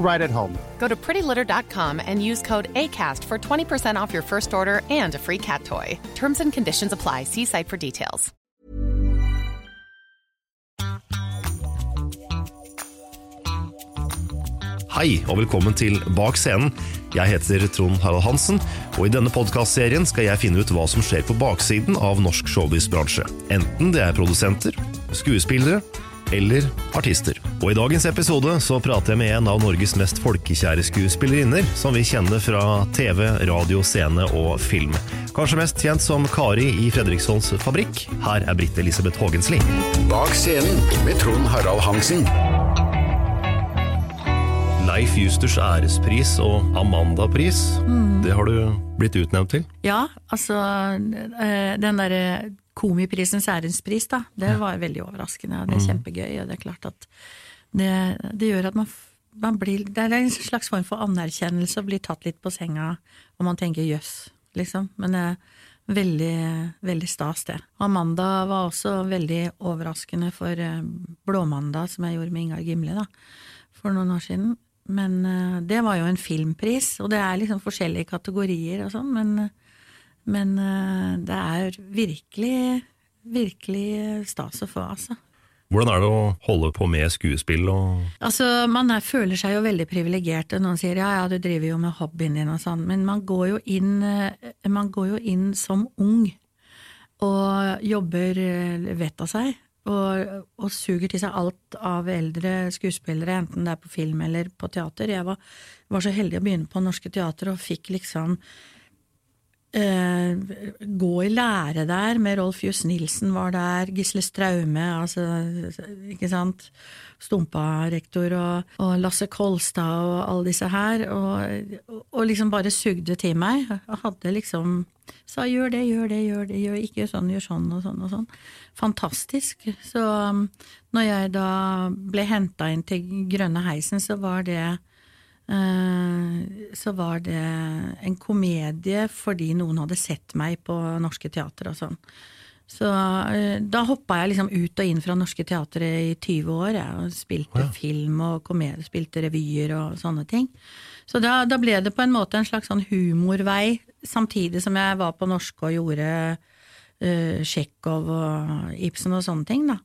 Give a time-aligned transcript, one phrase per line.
[0.00, 0.58] right at home.
[0.78, 5.18] Go to prettylitter.com and use code ACAST for 20% off your first order and a
[5.18, 5.98] free cat toy.
[6.14, 7.24] Terms and conditions apply.
[7.24, 8.32] See site for details.
[14.90, 16.72] Hei og velkommen til Bak scenen.
[17.14, 18.58] Jeg heter Trond Harald Hansen,
[18.98, 22.50] og i denne podkastserien skal jeg finne ut hva som skjer på baksiden av norsk
[22.50, 23.22] showbiz-bransje.
[23.54, 24.74] Enten det er produsenter,
[25.14, 25.78] skuespillere
[26.36, 26.66] eller
[26.98, 27.38] artister.
[27.60, 31.96] Og i dagens episode så prater jeg med en av Norges mest folkekjære skuespillerinner, som
[31.96, 32.62] vi kjenner fra
[32.96, 34.94] TV, radio, scene og film.
[35.36, 38.06] Kanskje mest kjent som Kari i Fredrikssons Fabrikk.
[38.24, 39.60] Her er Britt Elisabeth Haagensli.
[40.10, 42.26] Bak scenen med Trond Harald Hansen.
[44.90, 47.60] Leif Justers ærespris og Amanda-pris,
[48.24, 49.62] det har du blitt utnevnt til?
[49.86, 52.24] Ja, altså eh, den derre
[52.80, 55.62] Komiprisens ærenspris, da, det var veldig overraskende.
[55.62, 57.08] og Det er kjempegøy, og det er klart at
[57.76, 57.92] det,
[58.32, 58.88] det gjør at man,
[59.38, 62.94] man blir Det er en slags form for anerkjennelse å bli tatt litt på senga,
[63.38, 64.88] og man tenker jøss, liksom.
[65.00, 65.36] Men er
[65.90, 66.36] veldig,
[66.86, 67.58] veldig stas, det.
[67.82, 70.82] Amanda var også veldig overraskende for eh,
[71.26, 73.06] Blåmandag, som jeg gjorde med Ingar Gimle, da,
[73.76, 74.54] for noen år siden.
[74.90, 79.10] Men eh, det var jo en filmpris, og det er liksom forskjellige kategorier og sånn,
[79.16, 79.50] men,
[80.30, 82.60] men eh, det er virkelig,
[83.26, 83.90] virkelig
[84.30, 85.18] stas å få, altså.
[85.70, 89.62] Hvordan er det å holde på med skuespill og Altså, man er, føler seg jo
[89.62, 90.56] veldig privilegert.
[90.58, 93.44] Noen sier ja, ja, du driver jo med hobbyen din og sånn, men man går
[93.52, 96.24] jo inn, eh, man går jo inn som ung
[97.22, 99.52] og jobber eh, vettet av seg.
[99.90, 104.50] Og, og suger til seg alt av eldre skuespillere, enten det er på film eller
[104.52, 105.14] på teater.
[105.14, 105.38] Jeg var,
[105.88, 108.36] var så heldig å begynne på Norske Teater og fikk liksom
[109.76, 110.36] eh,
[110.80, 115.26] gå i lære der med Rolf Jus Nilsen var der, Gisle Straume, altså,
[116.10, 116.70] ikke sant,
[117.20, 123.36] Stumpa-rektor og, og Lasse Kolstad og alle disse her, og, og liksom bare sugde til
[123.36, 123.68] meg.
[123.68, 124.80] Jeg hadde liksom
[125.30, 128.12] sa gjør det, gjør det, gjør det, gjør ikke sånn, gjør sånn og sånn og
[128.12, 128.28] sånn.
[128.78, 129.66] Fantastisk.
[129.86, 130.46] Så um,
[130.96, 131.50] når jeg da
[131.90, 134.62] ble henta inn til Grønne heisen, så var det
[135.50, 137.40] så var det
[138.06, 141.96] en komedie fordi noen hadde sett meg på norske teater og sånn.
[142.70, 142.86] Så
[143.34, 146.76] eh, da hoppa jeg liksom ut og inn fra Norske Teatre i 20 år.
[146.78, 147.70] Jeg, og spilte Ja.
[147.74, 150.46] film og komedie, spilte revyer og sånne ting.
[151.10, 155.00] Så da, da ble det på en måte en slags sånn humorvei, samtidig som jeg
[155.00, 156.06] var på norske og gjorde
[156.38, 159.80] uh, Tsjekhov og Ibsen og sånne ting, da.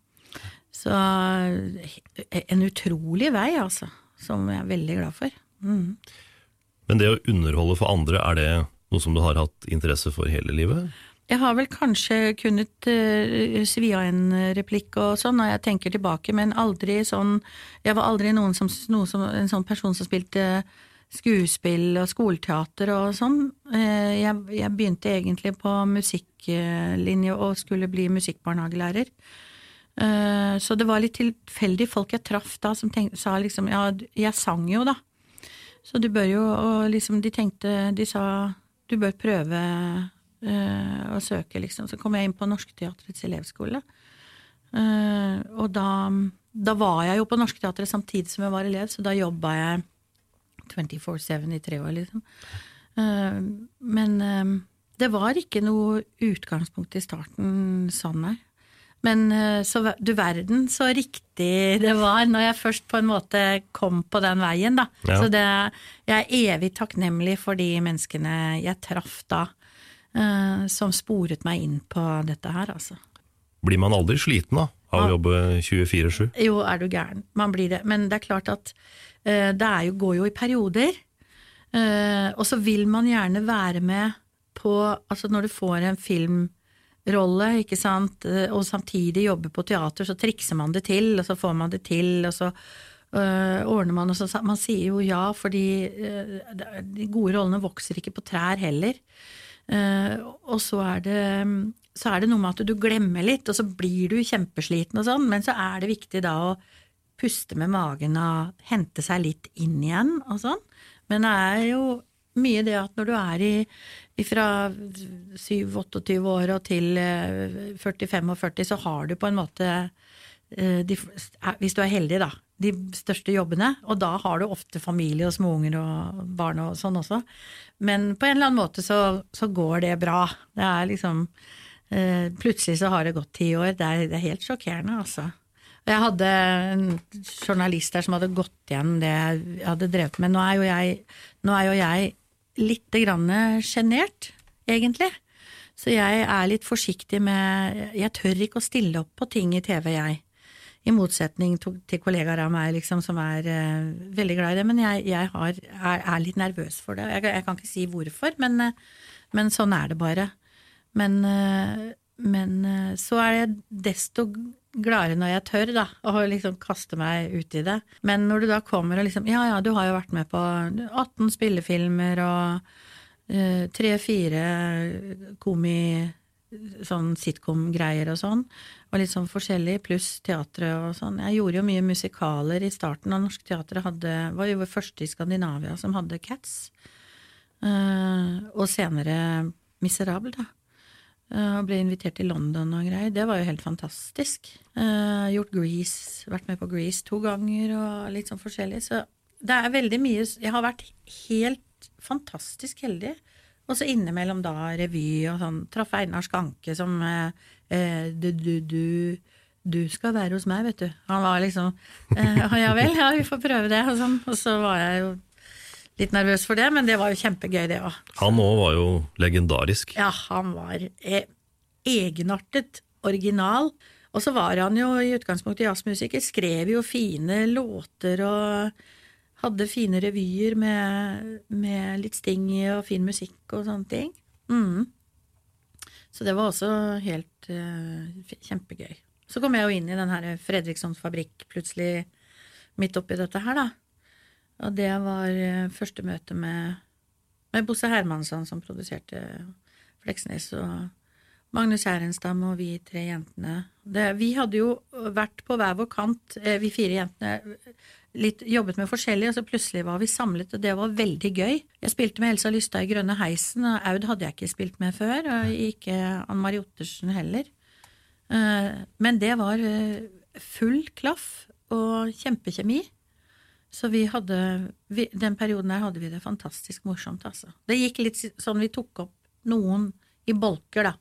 [0.69, 3.89] Så eh, en utrolig vei, altså,
[4.21, 5.41] som jeg er veldig glad for.
[5.63, 5.98] Mm.
[6.90, 8.50] Men det å underholde for andre, er det
[8.94, 10.90] noe som du har hatt interesse for hele livet?
[11.25, 15.96] Jeg har vel kanskje kunnet uh, svi av en replikk og sånn når jeg tenker
[15.96, 17.40] tilbake, men aldri sånn
[17.86, 20.62] Jeg var aldri noen som, noen som, en sånn person som spilte
[21.16, 23.40] skuespill og skoleteater og sånn.
[23.74, 29.10] Uh, jeg, jeg begynte egentlig på musikklinje og skulle bli musikkbarnehagelærer.
[29.96, 33.88] Uh, Så det var litt tilfeldig folk jeg traff da som tenkte, sa liksom ja,
[34.13, 34.98] jeg sang jo da.
[35.86, 38.26] Så du bør jo, og liksom de tenkte, de sa
[38.90, 39.60] du bør prøve
[40.46, 41.90] øh, å søke, liksom.
[41.90, 43.82] Så kom jeg inn på Norskteatrets elevskole.
[44.76, 45.90] Uh, og da,
[46.52, 49.84] da var jeg jo på Norskteatret samtidig som jeg var elev, så da jobba jeg
[50.74, 52.24] 24-7 i tre år, liksom.
[53.00, 53.40] Uh,
[53.80, 54.58] men uh,
[55.00, 58.36] det var ikke noe utgangspunkt i starten sånn, nei.
[59.06, 61.22] Men eh, så du verden så riktig
[61.81, 63.42] det var når jeg først på en måte
[63.75, 64.88] kom på den veien, da.
[65.06, 65.19] Ja.
[65.22, 65.44] Så det,
[66.10, 69.44] jeg er evig takknemlig for de menneskene jeg traff da,
[70.16, 72.98] eh, som sporet meg inn på dette her, altså.
[73.66, 76.28] Blir man aldri sliten da, av å jobbe 24-7?
[76.46, 77.25] Jo, er du gæren.
[77.38, 77.81] Man blir det.
[77.90, 78.75] Men det er klart at
[79.25, 81.01] eh, det jo, går jo i perioder.
[81.75, 84.13] Og så vil man gjerne være med
[84.56, 84.72] på
[85.12, 85.98] Altså når du får en
[87.06, 91.25] filmrolle, ikke sant, eh, og samtidig jobber på teater, så trikser man det til, og
[91.25, 95.00] så får man det til, og så øh, ordner man og så, Man sier jo
[95.00, 96.42] ja, fordi øh,
[96.84, 98.94] de gode rollene vokser ikke på trær heller.
[99.66, 101.22] Uh, og så er, det,
[101.98, 105.08] så er det noe med at du glemmer litt, og så blir du kjempesliten og
[105.08, 106.51] sånn, men så er det viktig da å
[107.18, 110.62] puste med magen og hente seg litt inn igjen og sånn.
[111.10, 111.81] Men det er jo
[112.40, 113.54] mye det at når du er i,
[114.28, 120.98] fra 7-28 år og til eh, 40-45, så har du på en måte eh, de,
[121.60, 123.74] hvis du er heldig, da, de største jobbene.
[123.90, 127.22] Og da har du ofte familie og småunger og barn og sånn også.
[127.86, 130.26] Men på en eller annen måte så, så går det bra.
[130.56, 131.26] Det er liksom
[131.92, 133.74] eh, Plutselig så har det gått ti år.
[133.80, 135.30] Det er, det er helt sjokkerende, altså.
[135.86, 136.28] Jeg hadde
[136.74, 136.86] en
[137.46, 140.34] journalist der som hadde gått igjen det jeg hadde drevet med.
[140.34, 140.96] Nå er jo jeg,
[141.46, 142.16] nå er jo jeg
[142.56, 144.31] grann sjenert,
[144.68, 145.12] egentlig.
[145.75, 149.63] Så jeg er litt forsiktig med Jeg tør ikke å stille opp på ting i
[149.63, 150.22] TV, jeg.
[150.86, 154.66] I motsetning til kollegaer av meg liksom, som er uh, veldig glad i det.
[154.69, 157.07] Men jeg, jeg har, er, er litt nervøs for det.
[157.18, 160.30] Jeg, jeg kan ikke si hvorfor, men, uh, men sånn er det bare.
[160.96, 161.90] Men, uh,
[162.22, 162.54] men
[163.01, 163.56] så er jeg
[163.90, 164.30] desto
[164.83, 167.80] gladere når jeg tør, da, å liksom kaste meg ut i det.
[168.07, 170.42] Men når du da kommer og liksom Ja, ja, du har jo vært med på
[170.42, 172.69] 18 spillefilmer og
[173.31, 174.45] eh, tre-fire
[175.42, 175.81] komi
[176.86, 178.44] sånn sitcom-greier og sånn,
[178.92, 181.19] og litt sånn forskjellig, pluss teatret og sånn.
[181.25, 185.10] Jeg gjorde jo mye musikaler i starten, og Norsk Teater hadde, var jo første i
[185.10, 186.69] Skandinavia som hadde Cats.
[187.66, 189.18] Uh, og senere
[189.83, 190.45] Miserable, da.
[191.33, 193.13] Eh, og ble invitert til London og greier.
[193.13, 194.51] Det var jo helt fantastisk.
[194.77, 198.81] Uh, gjort Grease, vært med på Grease to ganger og litt sånn forskjellig.
[198.86, 199.01] Så
[199.46, 200.86] det er veldig mye Jeg har vært
[201.29, 203.15] helt fantastisk heldig.
[203.65, 205.63] Og så innimellom da revy og sånn.
[205.74, 208.86] Traff Einar Skanke som eh, du, du, du,
[209.65, 210.89] du skal være hos meg, vet du.
[211.10, 213.82] Han var liksom uh, Ja vel, ja, vi får prøve det.
[213.89, 214.20] Og, sånn.
[214.29, 215.15] og så var jeg jo
[216.02, 218.00] litt nervøs for det, men det var jo kjempegøy, det òg.
[218.22, 218.88] Han òg var jo
[219.22, 219.96] legendarisk.
[219.98, 221.30] Ja, han var eh,
[221.88, 223.72] egenartet, original.
[224.16, 228.84] Og så var han jo i utgangspunktet jazzmusiker, skrev jo fine låter og
[229.44, 234.14] hadde fine revyer med, med litt sting i og fin musikk og sånne ting.
[234.52, 234.86] Mm.
[236.16, 236.70] Så det var også
[237.04, 238.08] helt uh,
[238.48, 238.96] kjempegøy.
[239.28, 242.06] Så kom jeg jo inn i den her Fredrikssons fabrikk plutselig
[242.80, 243.66] midt oppi dette her, da.
[244.63, 246.77] Og det var eh, første møte med,
[247.55, 249.21] med Bosse Hermansson, som produserte
[250.05, 250.88] Fleksnes, og
[251.55, 253.65] Magnus Herrenstam og vi tre jentene.
[253.83, 254.71] Det, vi hadde jo
[255.15, 257.57] vært på hver vår kant, eh, vi fire jentene,
[258.15, 261.57] litt jobbet med forskjellig, og så plutselig var vi samlet, og det var veldig gøy.
[261.83, 264.95] Jeg spilte med Elsa Lystad i Grønne heisen, og Aud hadde jeg ikke spilt med
[264.95, 267.47] før, og ikke Ann Mari Ottersen heller.
[268.31, 270.07] Eh, Men det var eh,
[270.39, 272.81] full klaff og kjempekjemi.
[273.75, 274.38] Så vi hadde,
[274.88, 277.51] vi, den perioden der hadde vi det fantastisk morsomt, altså.
[277.67, 279.13] Det gikk litt sånn vi tok opp
[279.51, 279.89] noen
[280.25, 280.94] i bolker, da.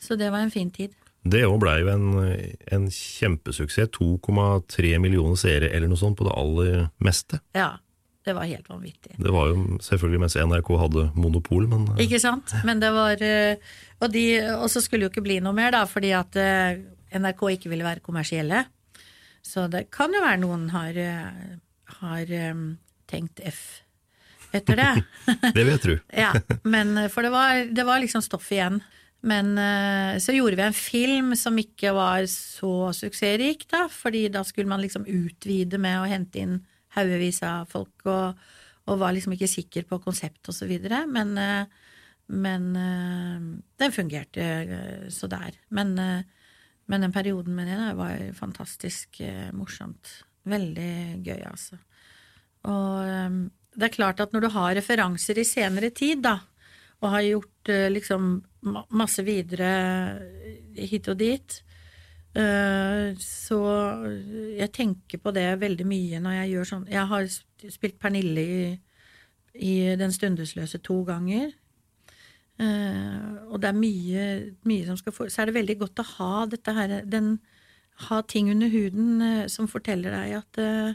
[0.00, 0.94] Så det var en fin tid.
[1.20, 2.08] Det òg blei jo en,
[2.72, 3.92] en kjempesuksess.
[3.98, 7.42] 2,3 millioner seere eller noe sånt på det aller meste.
[7.52, 7.74] Ja,
[8.24, 9.18] det var helt vanvittig.
[9.20, 12.56] Det var jo selvfølgelig mens NRK hadde monopol, men eh, Ikke sant?
[12.64, 14.24] Men det var eh, Og, de,
[14.56, 16.80] og så skulle det jo ikke bli noe mer, da, fordi at eh,
[17.20, 18.64] NRK ikke ville være kommersielle.
[19.44, 20.96] Så det kan jo være noen har,
[21.98, 22.66] har um,
[23.10, 23.82] tenkt F
[24.52, 25.02] etter det.
[25.54, 25.94] det vet du.
[26.24, 26.32] ja,
[26.62, 28.80] men eh, for det var, det var liksom stoff igjen.
[29.26, 34.44] Men eh, så gjorde vi en film som ikke var så suksessrik, da, fordi da
[34.48, 36.58] skulle man liksom utvide med å hente inn
[36.96, 38.40] haugevis av folk, og,
[38.88, 41.04] og var liksom ikke sikker på konsept og så videre.
[41.06, 41.86] Men, eh,
[42.30, 44.44] men den fungerte
[45.10, 45.56] så der.
[45.74, 49.18] Men, men den perioden med det var fantastisk
[49.50, 50.12] morsomt.
[50.48, 50.92] Veldig
[51.26, 51.76] gøy, altså.
[52.70, 53.40] Og eh,
[53.76, 56.38] det er klart at når du har referanser i senere tid, da,
[57.00, 58.30] og har gjort eh, liksom
[58.98, 59.70] masse videre
[60.20, 61.56] eh, hit og dit,
[62.36, 63.60] eh, så
[64.58, 67.30] jeg tenker på det veldig mye når jeg gjør sånn Jeg har
[67.72, 68.60] spilt Pernille i,
[69.54, 71.50] i Den stundesløse to ganger.
[72.60, 74.24] Og det er mye,
[74.68, 77.38] mye som skal få Så er det veldig godt å ha dette her den,
[78.08, 80.92] Ha ting under huden eh, som forteller deg at eh,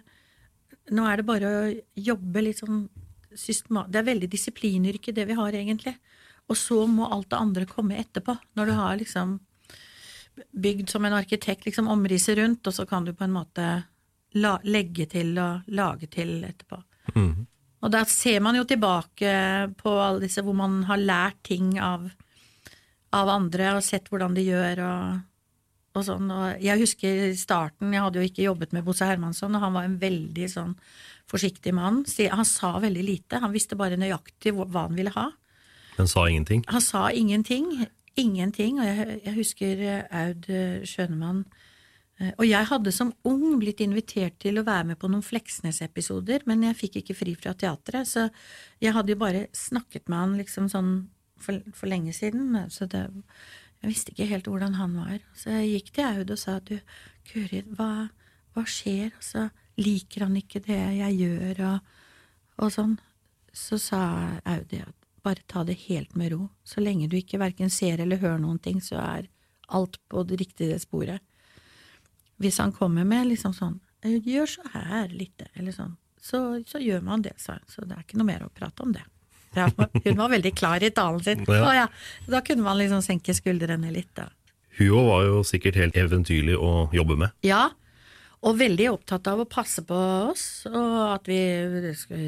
[0.95, 1.63] nå er det bare å
[1.97, 2.85] jobbe litt sånn
[3.35, 5.95] systematisk Det er veldig disiplinyrke, det vi har, egentlig.
[6.47, 8.37] Og så må alt det andre komme etterpå.
[8.55, 9.33] Når du har liksom
[10.51, 13.65] bygd som en arkitekt, liksom omrisset rundt, og så kan du på en måte
[14.39, 16.81] la, legge til og lage til etterpå.
[17.13, 17.45] Mhm.
[17.85, 19.31] Og da ser man jo tilbake
[19.77, 22.07] på alle disse hvor man har lært ting av,
[23.13, 25.19] av andre og sett hvordan de gjør og,
[25.95, 26.29] og sånn.
[26.31, 29.87] Og jeg husker starten, jeg hadde jo ikke jobbet med Bosse Hermansson, og han var
[29.87, 30.73] en veldig sånn
[31.31, 32.03] forsiktig mann.
[32.31, 35.29] Han sa veldig lite, han visste bare nøyaktig hva han ville ha.
[35.97, 36.65] Men sa ingenting.
[36.67, 37.69] Han sa ingenting.
[38.15, 38.79] Ingenting.
[38.79, 40.47] Og jeg, jeg husker eh, Aud
[40.87, 41.41] Skjønemann
[42.19, 46.43] eh, Og jeg hadde som ung blitt invitert til å være med på noen Fleksnes-episoder,
[46.49, 48.27] men jeg fikk ikke fri fra teatret, så
[48.83, 50.93] jeg hadde jo bare snakket med han liksom sånn
[51.39, 52.55] for, for lenge siden.
[52.71, 53.07] Så det,
[53.81, 55.19] jeg visste ikke helt hvordan han var.
[55.37, 56.77] Så jeg gikk til Aud og sa du,
[57.29, 58.07] Kuri, hva,
[58.55, 59.11] hva skjer?
[59.17, 59.49] Altså,
[59.81, 61.91] liker han ikke det jeg gjør, og,
[62.63, 62.95] og sånn?
[63.55, 64.01] Så sa
[64.43, 66.49] Aud at bare ta det helt med ro.
[66.63, 69.29] Så lenge du ikke verken ser eller hører noen ting, så er
[69.73, 71.23] alt på det riktige sporet.
[72.41, 76.81] Hvis han kommer med liksom sånn «Eh, gjør så her litt, eller sånn, så, så
[76.81, 77.69] gjør man det, sa hun.
[77.69, 79.05] Så det er ikke noe mer å prate om det.
[79.55, 79.69] Ja,
[80.05, 81.45] hun var veldig klar i talen sin.
[81.47, 81.87] Ja.
[82.27, 84.29] Da kunne man liksom senke skuldrene litt, da.
[84.75, 87.35] Hun òg var jo sikkert helt eventyrlig å jobbe med.
[87.47, 87.69] Ja,
[88.45, 89.95] og veldig opptatt av å passe på
[90.29, 91.39] oss, og at vi,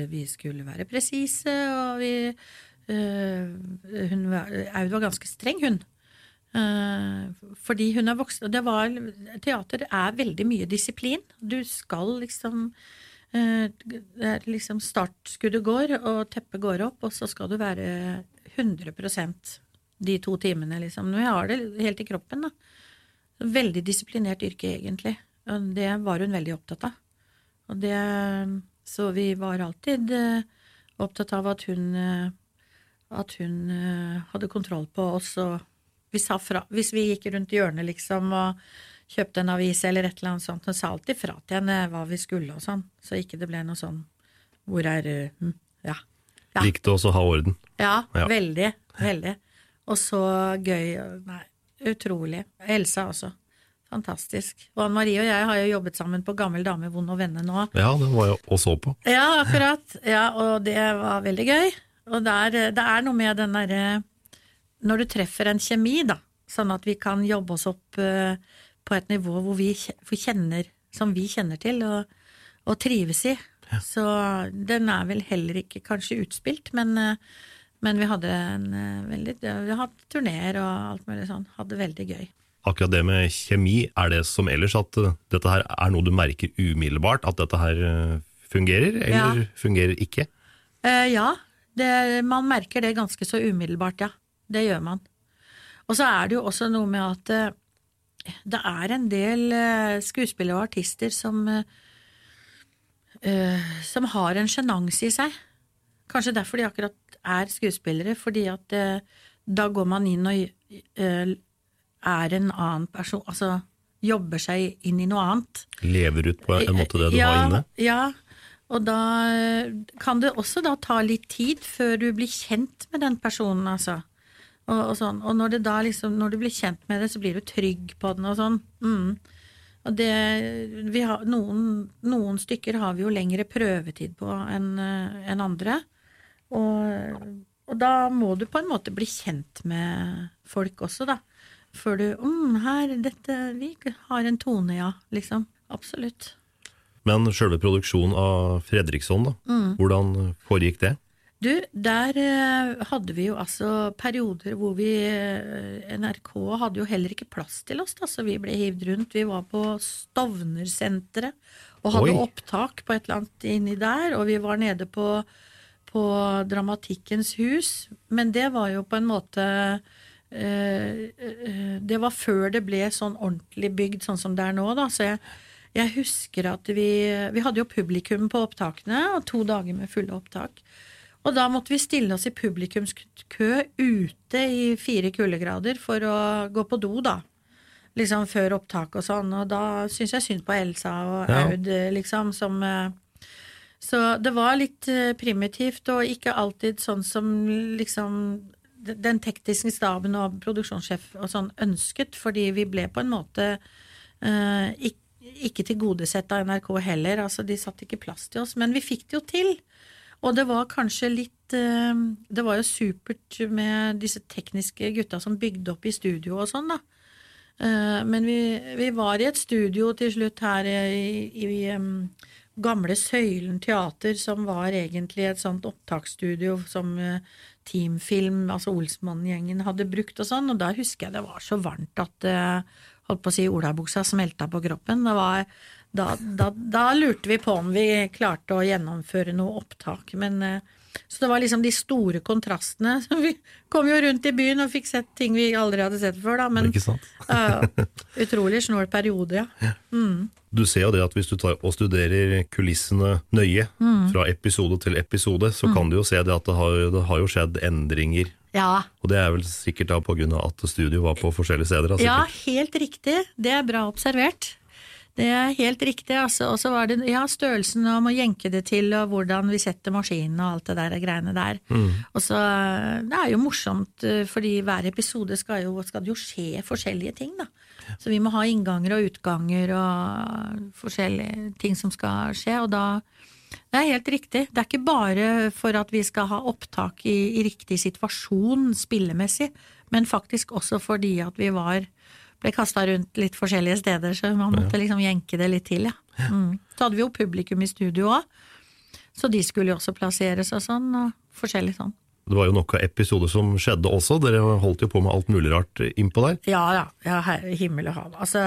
[0.10, 3.52] vi skulle være presise, og vi øh,
[4.14, 5.80] hun var, Aud var ganske streng, hun.
[6.56, 7.28] Uh,
[7.62, 8.48] fordi hun er voksen.
[8.48, 8.94] og Det var,
[9.44, 11.22] teater er veldig mye disiplin.
[11.38, 12.72] Du skal liksom
[13.32, 17.88] det er liksom Startskuddet går, og teppet går opp, og så skal du være
[18.56, 19.58] 100%
[19.98, 21.12] de to timene, liksom.
[21.12, 22.52] Nå har det helt i kroppen, da.
[23.58, 25.16] Veldig disiplinert yrke, egentlig.
[25.50, 26.98] Og det var hun veldig opptatt av.
[27.68, 27.98] Og det,
[28.88, 30.44] så vi var alltid eh,
[31.04, 32.28] opptatt av at hun, eh,
[33.22, 35.60] at hun eh, hadde kontroll på oss, og
[36.14, 38.62] vi sa fra Hvis vi gikk rundt hjørnet, liksom, og
[39.10, 42.02] kjøpte en avis eller et eller annet sånt, hun sa alltid fra til henne hva
[42.10, 44.04] vi skulle og sånn, så ikke det ble noe sånn
[44.68, 45.06] Hvor er
[45.84, 45.96] Ja.
[46.56, 46.62] Ja.
[46.64, 47.56] Likte også å ha orden.
[47.80, 48.26] Ja, Ja.
[48.28, 48.74] veldig.
[49.00, 49.36] Veldig.
[49.88, 50.20] Og så
[50.60, 51.22] gøy.
[51.26, 51.44] Nei,
[51.86, 52.44] utrolig.
[52.68, 53.32] Elsa også.
[53.90, 54.66] Fantastisk.
[54.76, 57.44] Og Anne Marie og jeg har jo jobbet sammen på Gammel dame, vond og venne
[57.46, 57.70] nå.
[57.78, 58.96] Ja, den var jeg og så på.
[59.08, 59.96] Ja, akkurat.
[60.04, 61.72] Ja, og det var veldig gøy.
[62.12, 64.04] Og der, det er noe med den derre
[64.84, 68.36] Når du treffer en kjemi, da, sånn at vi kan jobbe oss opp eh,
[68.88, 72.08] på et nivå hvor vi kjenner, som vi kjenner til, og,
[72.68, 73.36] og trives i.
[73.84, 74.04] Så
[74.56, 77.18] den er vel heller ikke kanskje utspilt, men, eh,
[77.84, 81.44] men vi hadde en eh, veldig Vi har hatt turneer og alt mulig sånn.
[81.58, 82.26] Hadde det veldig gøy.
[82.68, 86.14] Akkurat det med kjemi, er det som ellers at eh, dette her er noe du
[86.16, 87.28] merker umiddelbart?
[87.28, 87.84] At dette her
[88.48, 89.46] fungerer, eller Ja.
[89.60, 90.30] fungerer ikke?
[90.88, 91.34] Eh, ja,
[91.76, 94.10] det, man merker det ganske så umiddelbart, ja.
[94.48, 95.02] Det gjør man.
[95.92, 97.54] Og så er det jo også noe med at
[98.46, 101.64] det er en del eh, skuespillere og artister som eh,
[103.22, 105.34] eh, som har en sjenanse i seg.
[106.12, 108.76] Kanskje derfor de akkurat er skuespillere, fordi at
[109.48, 110.46] da går man inn og
[110.96, 113.58] er en annen person, altså
[114.06, 115.66] jobber seg inn i noe annet.
[115.84, 117.62] Lever ut på en måte det du ja, har inne?
[117.82, 118.00] Ja,
[118.72, 119.02] og da
[120.00, 124.00] kan det også da ta litt tid før du blir kjent med den personen, altså.
[124.68, 125.22] Og, og sånn.
[125.24, 127.94] Og når, det da liksom, når du blir kjent med det, så blir du trygg
[128.02, 128.58] på den og sånn.
[128.84, 129.18] Mm.
[129.88, 130.14] Og det,
[130.92, 131.62] vi har, noen,
[132.04, 135.80] noen stykker har vi jo lengre prøvetid på enn en andre.
[136.52, 137.22] Og,
[137.68, 141.22] og da må du på en måte bli kjent med folk også, da.
[141.78, 143.74] Før du mm, her, dette, Vi
[144.10, 144.92] har en tone, ja.
[145.16, 145.48] Liksom.
[145.72, 146.34] Absolutt.
[147.08, 149.76] Men selve produksjonen av Fredriksson, da, Mm.
[149.80, 150.98] hvordan foregikk det?
[151.38, 156.32] Du, der eh, hadde vi jo altså perioder hvor vi eh, NRK
[156.64, 159.14] hadde jo heller ikke plass til oss, da, så vi ble hivd rundt.
[159.14, 161.38] Vi var på Stovner-senteret
[161.86, 162.24] og hadde Oi.
[162.26, 165.22] opptak på et eller annet inni der, og vi var nede på,
[165.92, 166.06] på
[166.50, 167.72] Dramatikkens hus,
[168.10, 169.46] men det var jo på en måte
[170.34, 171.06] eh,
[171.78, 175.14] Det var før det ble sånn ordentlig bygd sånn som det er nå, da, så
[175.14, 175.22] jeg
[175.78, 176.90] jeg husker at vi,
[177.36, 180.64] vi hadde jo publikum på opptakene, og to dager med fulle opptak.
[181.28, 186.18] Og da måtte vi stille oss i publikumskø ute i fire kuldegrader for å
[186.54, 187.20] gå på do, da.
[187.98, 189.34] Liksom før opptak og sånn.
[189.36, 191.42] Og da syns jeg synd på Elsa og Ja.
[191.48, 191.68] Aud,
[191.98, 192.90] liksom, som eh,
[193.80, 198.14] Så det var litt eh, primitivt, og ikke alltid sånn som liksom
[198.78, 203.48] den tekniske staben og produksjonssjef og sånn ønsket, fordi vi ble på en måte
[204.22, 205.04] eh, ikke,
[205.50, 207.26] ikke tilgodesett av NRK heller.
[207.26, 209.52] Altså, de satte ikke plass til oss, men vi fikk det jo til.
[210.26, 211.94] Og det var kanskje litt eh,
[212.30, 216.72] Det var jo supert med disse tekniske gutta som bygde opp i studio og sånn,
[216.74, 216.80] da.
[217.62, 218.40] Eh, Men vi,
[218.80, 221.72] vi var i et studio til slutt her i, i
[222.58, 227.22] gamle Søylen teater, som var egentlig et sånt opptaksstudio som eh,
[227.68, 232.00] Teamfilm, altså Olsmann-gjengen, hadde brukt og sånn, og da husker jeg det var så varmt
[232.00, 232.28] at
[233.08, 235.06] holdt på å si olabuksa smelta på kroppen.
[235.08, 235.46] Det var,
[235.92, 240.60] da, da, da lurte vi på om vi klarte å gjennomføre noe opptak, men eh,
[241.08, 242.98] så det var liksom de store kontrastene.
[243.22, 243.36] Vi
[243.70, 246.48] kom jo rundt i byen og fikk sett ting vi aldri hadde sett før, da,
[246.50, 247.86] men eh,
[248.26, 249.74] utrolig snål periode, ja.
[249.94, 250.28] Mm.
[250.50, 254.10] Du ser jo det at hvis du tar og studerer kulissene nøye, Mm.
[254.14, 257.20] fra episode til episode, så kan du jo se det at det har, det har
[257.22, 258.32] jo skjedd endringer.
[258.56, 258.84] Ja.
[259.04, 261.94] Og det er vel sikkert da av at studio var på forskjellige steder.
[261.94, 263.20] Da, Ja, helt riktig.
[263.38, 264.57] Det er bra observert.
[265.18, 266.14] Det er helt riktig.
[266.14, 266.52] Altså.
[266.54, 269.96] Og så var det ja, størrelsen om å jenke det til, og hvordan vi setter
[269.96, 271.62] maskinen og alt det der greiene der.
[271.74, 271.88] Mm.
[272.14, 272.38] Og så,
[273.08, 277.16] Det er jo morsomt, eh, fordi hver episode skal, jo, skal det jo skje forskjellige
[277.18, 277.50] ting, da.
[277.98, 283.02] Så vi må ha innganger og utganger og forskjellige ting som skal skje, og da
[283.72, 284.42] det er helt riktig.
[284.52, 289.54] Det er ikke bare for at vi skal ha opptak i, i riktig situasjon spillemessig,
[289.96, 291.88] men faktisk også fordi at vi var
[292.42, 295.96] ble kasta rundt litt forskjellige steder, så man måtte liksom jenke det litt til, ja.
[296.30, 296.58] Mm.
[296.74, 298.26] Så hadde vi jo publikum i studio òg,
[299.18, 301.94] så de skulle jo også plasseres og sånn, og forskjellig sånn.
[302.28, 305.54] Det var jo noen episoder som skjedde også, dere holdt jo på med alt mulig
[305.54, 306.38] rart innpå der.
[306.52, 308.18] Ja ja, ja her- himmel og hav.
[308.20, 308.42] Altså,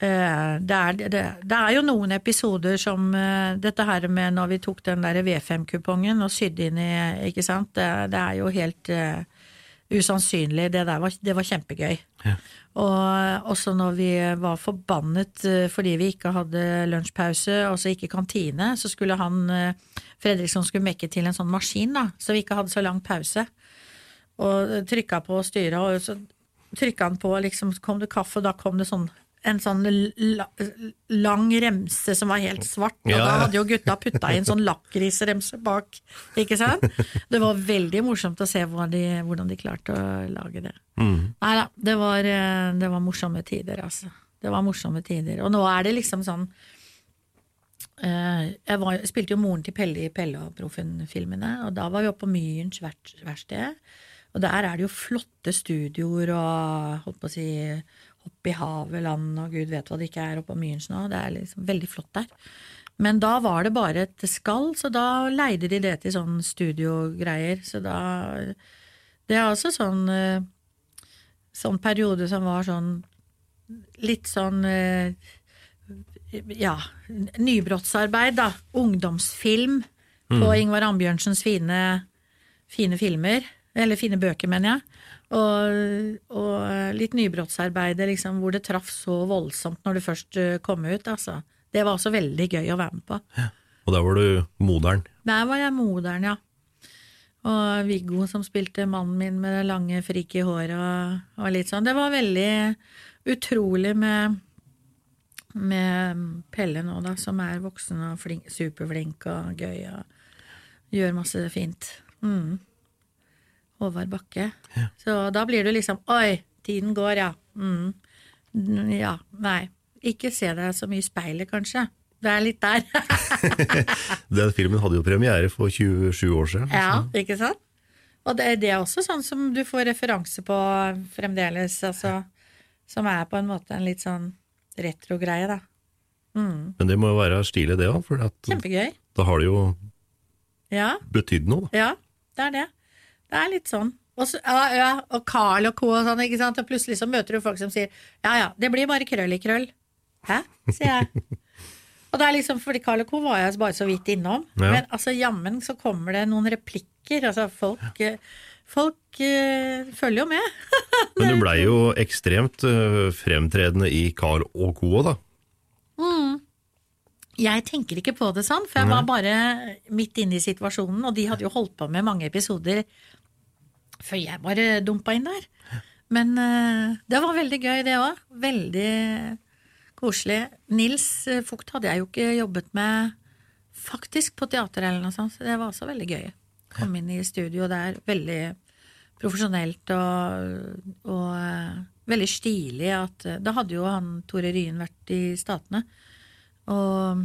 [0.00, 4.54] eh, det er, det, det er jo noen episoder som eh, dette her med når
[4.54, 6.90] vi tok den der V5-kupongen og sydde inn i,
[7.28, 9.22] ikke sant, det, det er jo helt eh,
[9.98, 10.70] usannsynlig.
[10.72, 11.96] Det der var, det var kjempegøy.
[12.80, 18.72] Og også når vi var forbannet eh, fordi vi ikke hadde lunsjpause, altså ikke kantine,
[18.80, 22.56] så skulle han eh, Fredriksson skulle mekke til en sånn maskin, da, så vi ikke
[22.56, 23.44] hadde så lang pause.
[24.40, 26.16] Og trykka på styret, og så
[26.78, 29.10] trykka han på, liksom så kom det kaffe, og da kom det sånn
[29.48, 29.82] en sånn
[30.38, 30.46] la,
[31.10, 34.62] lang remse som var helt svart, og Ja, da hadde jo gutta putta inn sånn
[34.66, 35.98] lakrisremse bak,
[36.38, 36.86] ikke sant?
[37.32, 40.74] Det var veldig morsomt å se hvordan de, hvordan de klarte å lage det.
[41.00, 41.32] Mm.
[41.42, 44.12] Nei da, det var, eh, det var morsomme tider, altså.
[44.42, 45.42] Det var morsomme tider.
[45.46, 46.48] Og nå er det liksom sånn
[48.02, 52.02] eh, Jeg var, spilte jo moren til Pelle i Pelle og Proffen-filmene, og da var
[52.02, 53.78] vi oppe på Myrens verksted.
[54.32, 57.46] Og der er det jo flotte studioer og holdt på å si
[58.22, 61.06] hopp i havet, land og gud vet hva det ikke er oppe på Myrens nå.
[61.10, 62.48] Det er liksom veldig flott der.
[63.02, 67.62] Men da var det bare et skall, så da leide de det til sånn studiogreier.
[67.66, 67.98] Så da
[69.26, 70.42] Det er også sånn eh,
[71.56, 72.92] sånn periode som var sånn
[74.02, 75.14] litt sånn eh,
[76.56, 76.76] ja,
[77.38, 78.52] nybrottsarbeid, da.
[78.72, 79.82] Ungdomsfilm
[80.32, 80.60] på Mm.
[80.62, 82.06] Ingvar Ambjørnsens fine,
[82.68, 83.44] fine filmer.
[83.74, 84.91] Eller fine bøker, mener jeg.
[85.32, 90.84] Og, og litt nybrottsarbeid liksom, hvor det traff så voldsomt når du først eh, kom
[90.84, 91.08] ut.
[91.08, 91.40] Altså.
[91.72, 93.20] Det var også veldig gøy å være med på.
[93.82, 94.26] Og der var du
[94.62, 95.04] moderen.
[95.26, 96.36] Der var jeg moderen, ja.
[97.42, 101.86] Og Viggo som spilte mannen min med det lange, frike håret og, og litt sånn.
[101.86, 102.52] Det var veldig
[103.32, 104.36] utrolig med,
[105.58, 106.22] med
[106.54, 111.88] Pelle nå, da, som er voksen og flink, superflink og gøy og gjør masse fint.
[112.22, 112.60] Mm.
[113.82, 114.48] Håvard Bakke.
[115.02, 117.30] Så da blir du liksom Oi, tiden går, ja.
[117.58, 117.92] Mm.
[118.98, 119.66] Ja, nei.
[120.02, 121.84] Ikke se deg så mye i speilet, kanskje.
[122.22, 122.84] Det er litt der.
[124.38, 126.70] Den filmen hadde jo premiere for 27 år siden.
[126.74, 127.58] ja, ikke sant?
[128.22, 130.56] Og det, det er også sånn som du får referanse på
[131.16, 132.20] fremdeles, altså.
[132.86, 134.28] Som er på en måte en litt sånn
[134.78, 135.56] retro-greie, da.
[136.38, 136.74] Mm.
[136.78, 138.92] Men det må jo være stilig, det òg, for at, Kjempegøy.
[139.18, 139.64] da har det jo
[140.72, 141.66] Ja, betydd noe.
[141.74, 141.78] Da.
[141.82, 141.88] ja,
[142.38, 142.66] det er det.
[143.32, 143.94] Det er litt sånn.
[144.20, 145.88] Og, så, ja, ja, og Carl og co.
[145.96, 146.60] og sånn, ikke sant.
[146.60, 147.88] Og plutselig så møter du folk som sier
[148.24, 149.70] ja ja, det blir bare krøll i krøll.
[150.28, 150.42] Hæ?
[150.68, 151.24] sier jeg.
[152.12, 153.22] og det er liksom, fordi Carl og co.
[153.24, 154.44] var jeg bare så vidt innom.
[154.60, 154.68] Ja.
[154.68, 157.24] Men altså jammen så kommer det noen replikker.
[157.30, 158.14] Altså folk, ja.
[158.68, 160.62] folk øh, følger jo med.
[161.16, 165.06] Men du blei jo ekstremt øh, fremtredende i Carl og Co.
[165.08, 165.16] da.
[167.40, 169.34] Jeg tenker ikke på det sånn, for jeg var bare
[169.94, 172.82] midt inne i situasjonen, og de hadde jo holdt på med mange episoder
[174.02, 175.48] før jeg bare dumpa inn der.
[176.12, 178.20] Men uh, det var veldig gøy, det òg.
[178.42, 178.92] Veldig
[180.02, 180.40] koselig.
[180.74, 183.12] Nils eh, Fugt hadde jeg jo ikke jobbet med
[183.82, 186.26] faktisk på teater eller noe sånt, så det var også veldig gøy.
[186.74, 188.40] Kom inn i studio der, veldig
[189.22, 191.78] profesjonelt og, og uh,
[192.10, 195.84] veldig stilig at Da hadde jo han Tore Ryen vært i Statene
[196.72, 197.22] og,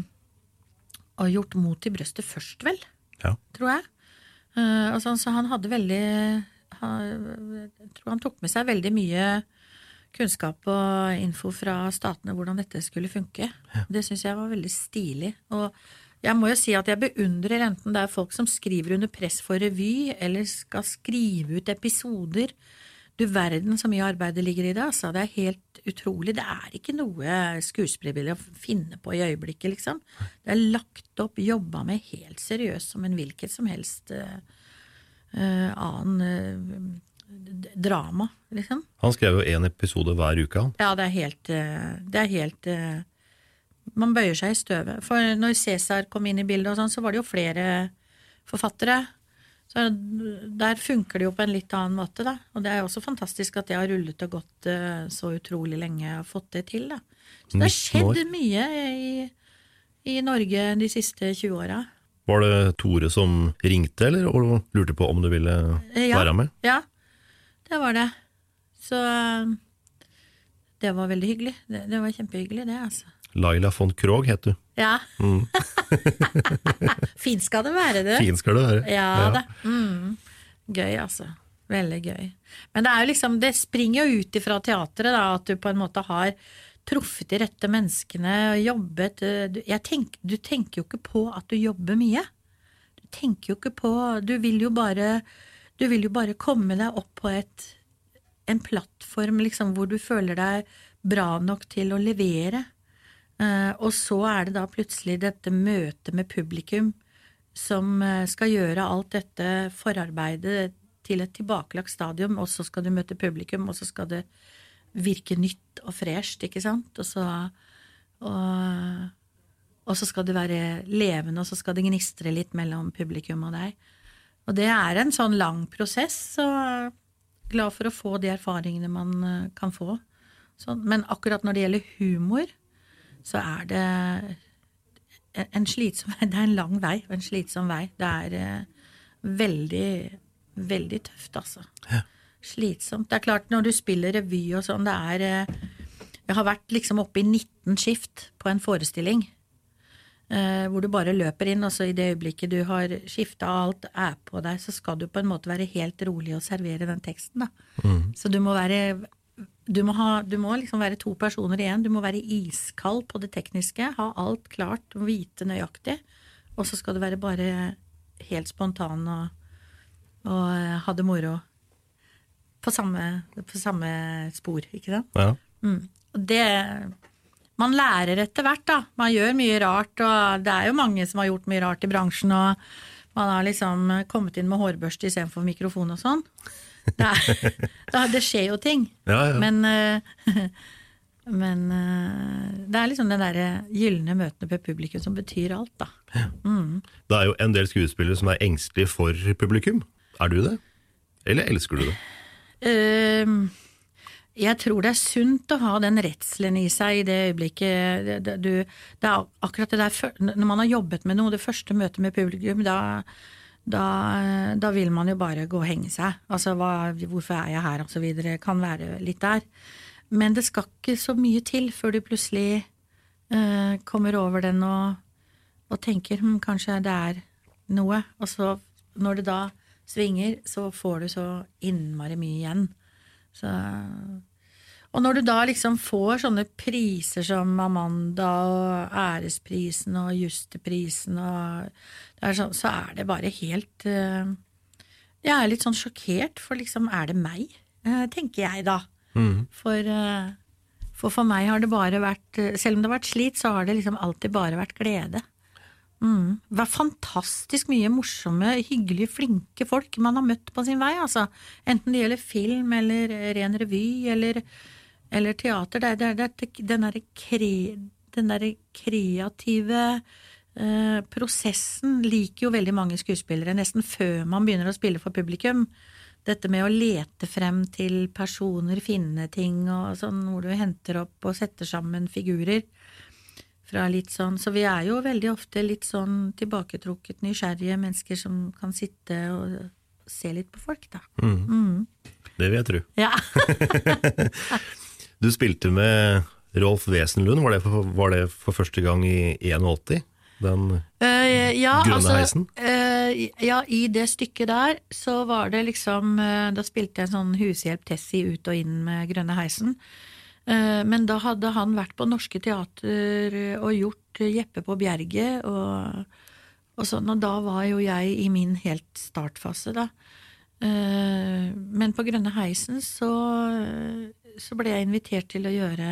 [1.17, 2.77] og gjort Mot i brøstet først, vel,
[3.23, 3.33] Ja.
[3.57, 3.87] tror jeg.
[4.57, 6.03] Uh, sånn, så han hadde veldig
[6.81, 9.29] Jeg tror han tok med seg veldig mye
[10.17, 13.49] kunnskap og info fra statene hvordan dette skulle funke.
[13.91, 15.33] Det syns jeg var veldig stilig.
[15.53, 15.69] Og
[16.25, 19.39] jeg må jo si at jeg beundrer enten det er folk som skriver under press
[19.45, 22.53] for revy, eller skal skrive ut episoder.
[23.17, 25.09] Du verden så mye arbeid det ligger i det, altså.
[25.13, 26.35] Det er helt utrolig.
[26.37, 30.01] Det er ikke noe skuespillerbilde å finne på i øyeblikket, liksom.
[30.45, 34.37] Det er lagt opp, jobba med helt seriøst som en hvilket som helst eh,
[35.35, 37.01] annen eh,
[37.75, 38.83] drama, liksom.
[39.03, 40.73] Han skrev jo én episode hver uke, han.
[40.79, 43.03] Ja, det er helt eh, Det er helt eh,
[43.97, 45.03] Man bøyer seg i støvet.
[45.05, 47.67] For når Cæsar kom inn i bildet, og sånn, så var det jo flere
[48.47, 48.99] forfattere.
[49.67, 52.37] Så der funker det jo på en litt annen måte, da.
[52.55, 55.79] Og det er jo også fantastisk at det har rullet og gått eh, så utrolig
[55.79, 57.01] lenge og fått det til, da.
[57.47, 59.11] Så det har skjedd mye i,
[60.07, 61.81] i Norge de siste 20 åra.
[62.27, 65.53] Var det Tore som ringte, eller og lurte på om du ville
[65.95, 66.17] Eh, Ja.
[66.19, 66.49] være med?
[66.63, 66.81] Ja,
[67.69, 68.09] det var det.
[68.83, 69.45] Så eh,
[70.83, 71.55] det var veldig hyggelig.
[71.67, 73.05] Det, det var kjempehyggelig, det, altså.
[73.37, 74.53] Laila von Krogh het du.
[74.77, 74.97] Ja.
[77.17, 78.13] Fint skal det være, du.
[78.21, 78.83] Fin skal du være.
[78.91, 79.41] Ja, da.
[79.67, 80.15] Mm.
[80.73, 81.27] Gøy, altså.
[81.71, 82.29] Veldig gøy.
[82.75, 85.69] Men det er jo liksom, det springer jo ut ifra teatret, da, at du på
[85.73, 86.31] en måte har
[86.87, 91.47] truffet de rette menneskene og jobbet eh, du, tenk, du tenker jo ikke på at
[91.51, 92.23] du jobber mye.
[92.97, 93.91] Du tenker jo ikke på
[94.25, 95.19] Du vil jo bare
[95.77, 97.73] vil jo bare komme deg opp på et
[98.47, 100.69] en plattform liksom, hvor du føler deg
[101.03, 102.63] bra nok til å levere.
[103.37, 106.93] Uh, og så er det da plutselig dette møtet med publikum
[107.57, 110.75] som eh, skal gjøre alt dette forarbeidet
[111.07, 114.19] til et tilbakelagt stadium, og så skal du møte publikum, og så skal det
[114.97, 116.89] virke nytt og fresht, ikke sant?
[116.99, 117.23] Og så,
[118.25, 119.03] og,
[119.87, 123.53] og så skal det være levende, og så skal det gnistre litt mellom publikum og
[123.55, 123.75] deg.
[124.47, 126.93] Og det er en sånn lang prosess, og
[127.51, 129.97] glad for å få de erfaringene man eh, kan få.
[130.59, 132.53] Sånn, men akkurat når det gjelder humor,
[133.27, 133.83] så er det
[135.37, 137.83] en- slitsom slitsom Det er en lang vei og en slitsom vei.
[137.99, 139.89] Det er eh, veldig,
[140.55, 141.63] veldig tøft, altså.
[142.43, 143.09] Slitsomt.
[143.09, 145.57] Det er klart, når du spiller revy og sånn, det er eh,
[146.27, 149.23] Jeg har vært liksom oppe i 19 skift på en forestilling.
[150.27, 153.87] Eh, hvor du bare løper inn, og så i det øyeblikket du har skifta alt,
[153.95, 156.99] er på deg, så skal du på en måte være helt rolig og servere den
[157.03, 157.51] teksten, da.
[158.17, 159.07] Så du må være
[159.67, 161.83] du må, ha, du må liksom være to personer igjen.
[161.83, 165.99] Du må være iskald på det tekniske, ha alt klart vite nøyaktig.
[166.57, 167.75] Og så skal du være bare
[168.29, 169.27] helt spontan og,
[170.25, 171.35] og eh, ha det moro.
[172.67, 173.03] På samme,
[173.47, 173.89] på samme
[174.35, 175.07] spor, ikke sant?
[175.15, 175.31] Ja.
[175.63, 175.85] Mm.
[176.15, 176.43] Og det
[177.57, 178.81] Man lærer etter hvert, da.
[179.01, 181.89] Man gjør mye rart, og det er jo mange som har gjort mye rart i
[181.89, 182.59] bransjen, og
[183.17, 186.21] man har liksom kommet inn med hårbørste istedenfor mikrofon og sånn.
[186.95, 187.09] Det,
[188.13, 188.85] det skjer jo ting.
[189.09, 189.39] Ja, ja.
[189.41, 190.37] Men, eh,
[191.41, 195.89] men eh, det er liksom den derre gylne møtene med publikum som betyr alt, da.
[196.45, 196.83] Mm.
[197.09, 199.81] Det er jo en del skuespillere som er engstelige for publikum.
[200.21, 200.57] Er du det?
[201.25, 201.97] Eller elsker du det?
[202.65, 203.49] Ehm,
[204.37, 208.51] jeg tror det er sunt å ha den redselen i seg i det øyeblikket du,
[208.61, 212.13] det er akkurat det der Når man har jobbet med noe, det første møtet med
[212.13, 213.01] publikum, da,
[213.65, 213.85] da,
[214.57, 216.21] da vil man jo bare gå og henge seg.
[216.29, 218.37] Altså hva, hvorfor er jeg her, og så videre.
[218.41, 219.41] Kan være litt der.
[220.09, 222.61] Men det skal ikke så mye til før du plutselig
[223.33, 224.95] eh, kommer over den og,
[225.67, 227.23] og tenker hm, kanskje det er
[227.75, 228.03] noe.
[228.21, 228.55] Og så,
[228.95, 229.41] når det da
[229.87, 231.27] svinger, så får du så
[231.63, 232.65] innmari mye igjen.
[233.35, 233.51] Så
[234.95, 241.67] og når du da liksom får sånne priser som Amanda og Æresprisen og Justerprisen og
[242.23, 244.31] er så, så, er det bare helt uh,
[245.21, 247.51] Jeg er litt sånn sjokkert, for liksom er det meg,
[247.85, 248.79] uh, tenker jeg da.
[249.13, 249.45] Mm.
[249.53, 253.37] For, uh, for, for meg har det bare vært Selv om det har vært slit,
[253.37, 255.21] så har det liksom alltid bare vært glede.
[256.03, 256.37] Mm.
[256.53, 261.25] Det er fantastisk mye morsomme, hyggelige, flinke folk man har møtt på sin vei, altså.
[261.65, 264.43] Enten det gjelder film eller ren revy eller
[265.09, 265.79] eller teater.
[265.79, 267.77] Det det er, den derre kre,
[268.17, 269.83] der kreative
[270.57, 275.67] eh, prosessen liker jo veldig mange skuespillere, nesten før man begynner å spille for publikum.
[276.27, 281.29] Dette med å lete frem til personer, finne ting og sånn, hvor du henter opp
[281.29, 282.65] og setter sammen figurer.
[283.67, 288.45] Fra litt sånn, så vi er jo veldig ofte litt sånn tilbaketrukket, nysgjerrige mennesker som
[288.55, 289.57] kan sitte og
[290.07, 291.01] se litt på folk, da.
[291.19, 291.41] Mm.
[291.51, 292.13] Mm.
[292.37, 292.83] Det vil jeg tro.
[292.99, 293.11] Ja.
[295.17, 296.27] Du spilte med
[296.61, 300.03] Rolf Wesenlund, var det for, var det for første gang i 81?
[300.37, 300.67] Den
[301.01, 302.43] uh, ja, grønne altså, heisen?
[302.61, 307.15] Uh, ja, i det stykket der så var det liksom uh, Da spilte jeg en
[307.15, 309.73] sånn hushjelp Tessie ut og inn med Grønne heisen.
[310.47, 316.05] Men da hadde han vært på Norske Teater og gjort Jeppe på Bjerget og,
[316.79, 319.89] og sånn, og da var jo jeg i min helt startfase, da.
[320.63, 323.11] Men på Grønne heisen så
[324.41, 325.87] så ble jeg invitert til å gjøre